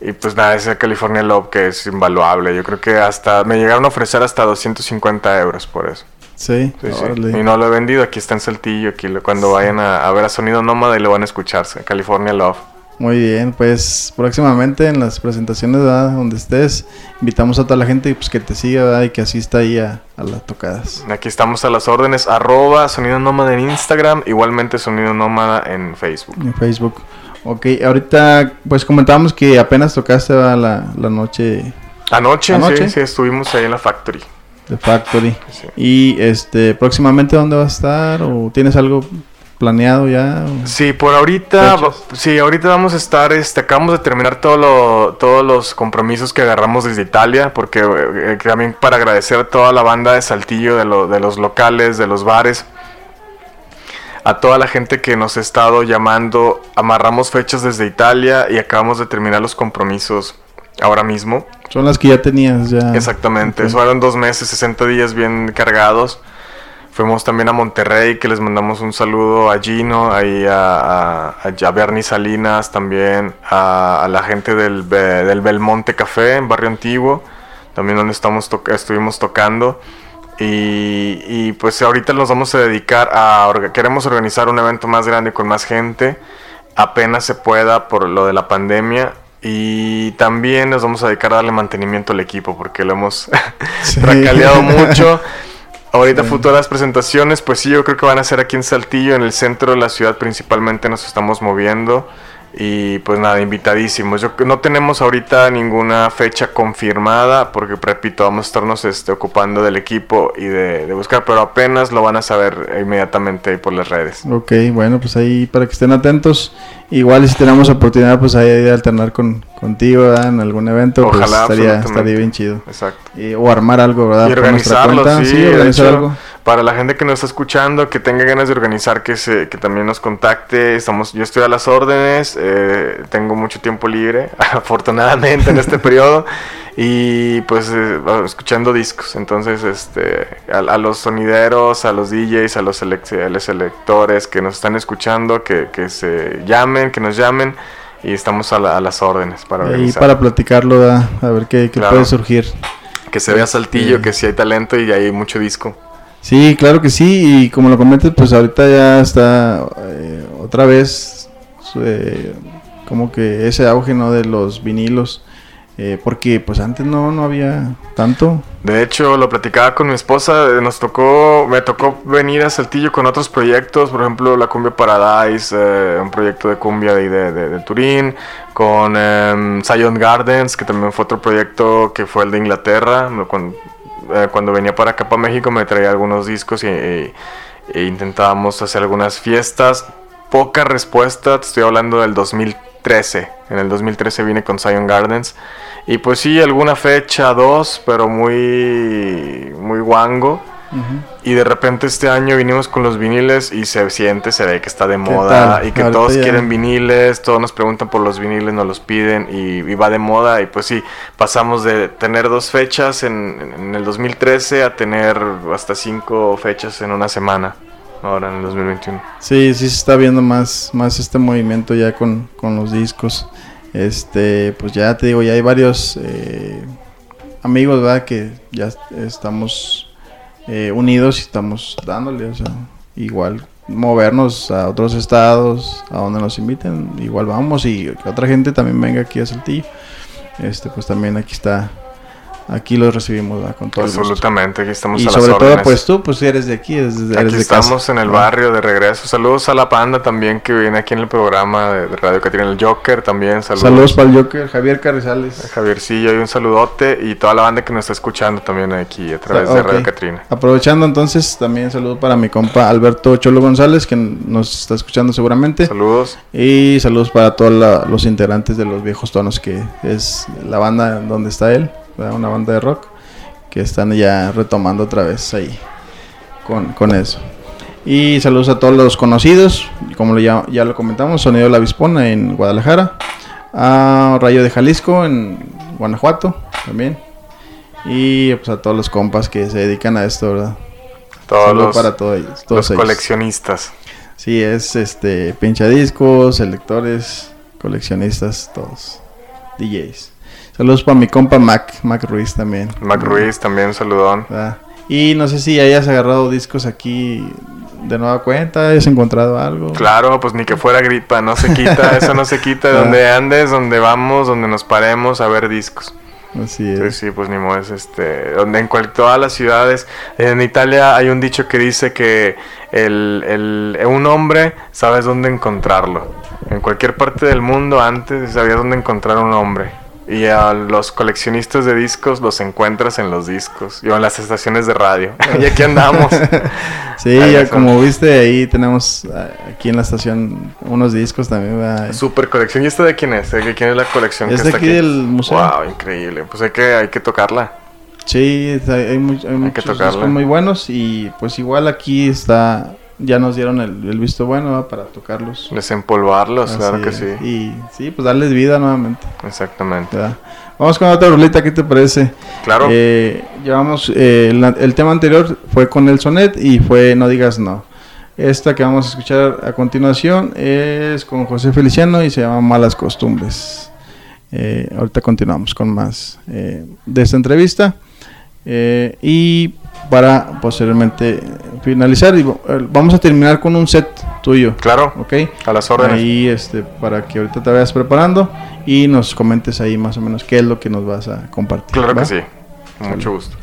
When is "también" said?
48.42-48.74, 67.24-67.48, 72.72-73.32, 77.74-77.96, 90.12-90.70, 129.56-129.86, 180.64-180.92, 238.50-238.80, 240.86-241.16, 250.02-250.40, 253.02-253.42, 258.42-258.72, 261.38-261.70, 286.66-286.98, 302.34-302.68, 303.40-303.68, 341.30-341.58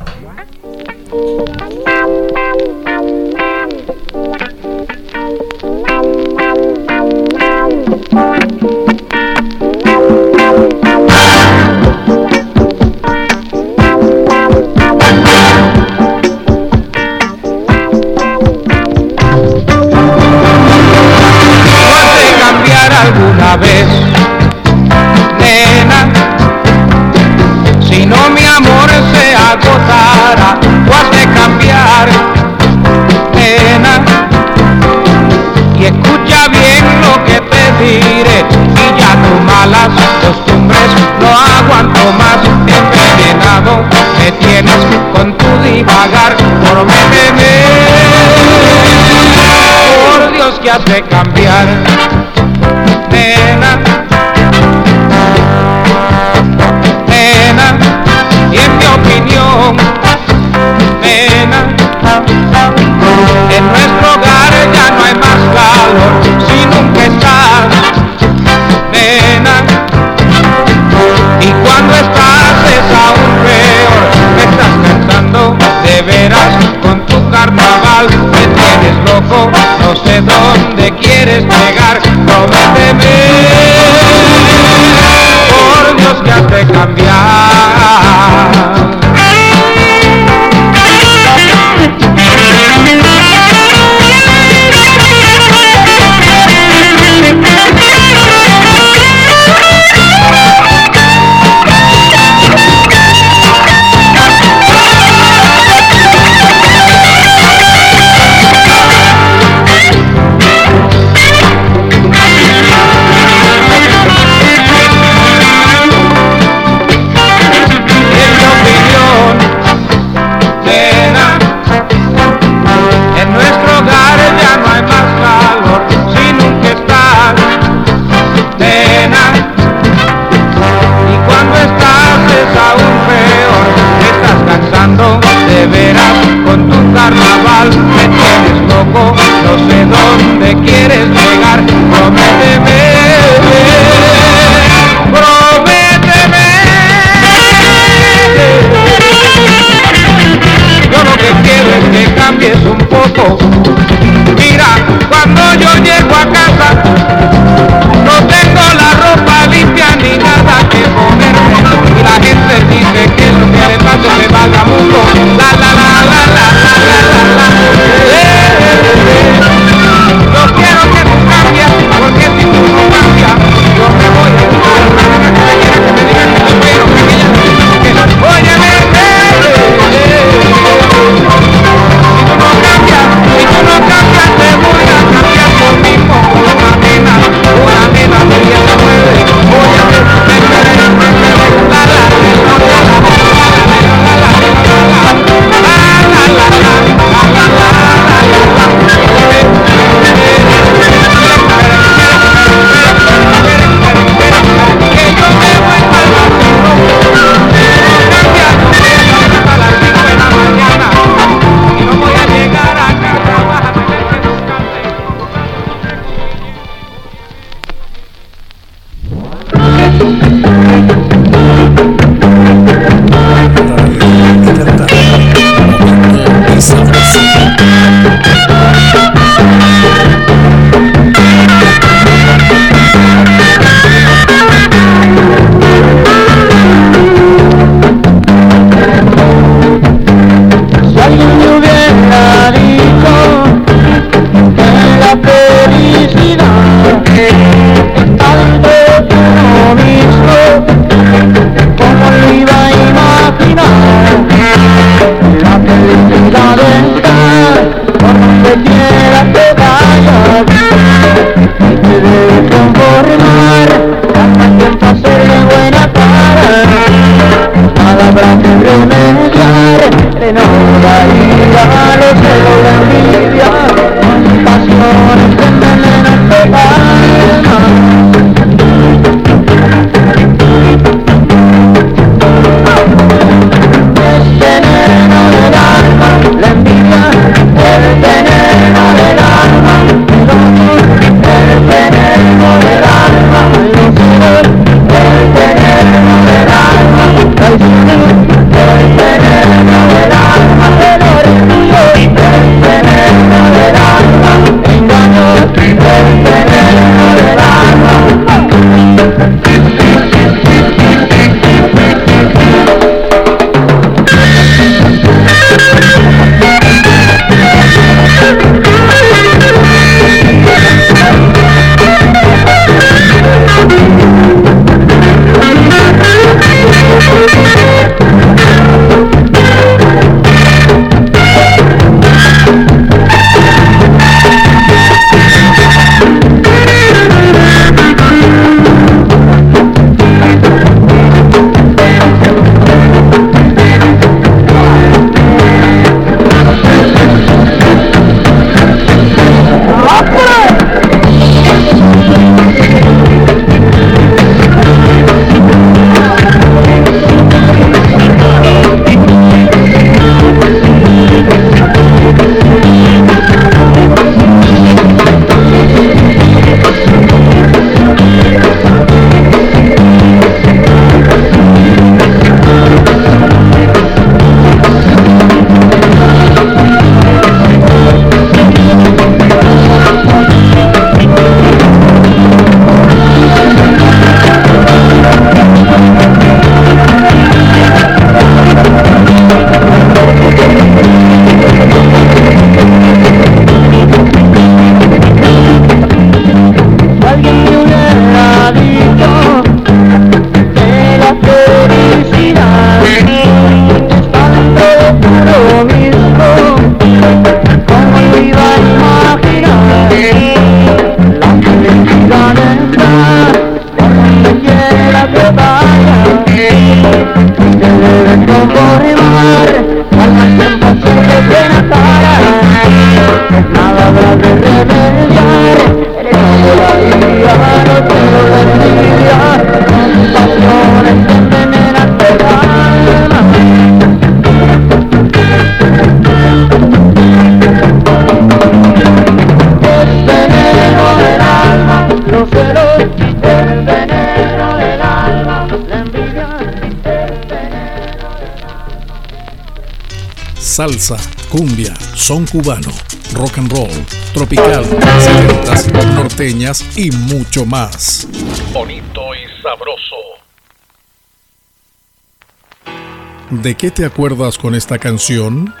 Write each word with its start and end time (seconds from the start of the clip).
Salsa, 450.68 450.96
cumbia, 451.30 451.74
son 451.94 452.26
cubano, 452.26 452.70
rock 453.14 453.38
and 453.38 453.50
roll, 453.50 453.70
tropical, 454.12 454.64
setentas, 455.00 455.72
norteñas 455.94 456.62
y 456.76 456.90
mucho 456.90 457.46
más. 457.46 458.06
Bonito 458.52 459.00
y 459.14 459.42
sabroso. 459.42 459.96
¿De 463.30 463.54
qué 463.54 463.70
te 463.70 463.86
acuerdas 463.86 464.36
con 464.36 464.54
esta 464.54 464.78
canción? 464.78 465.54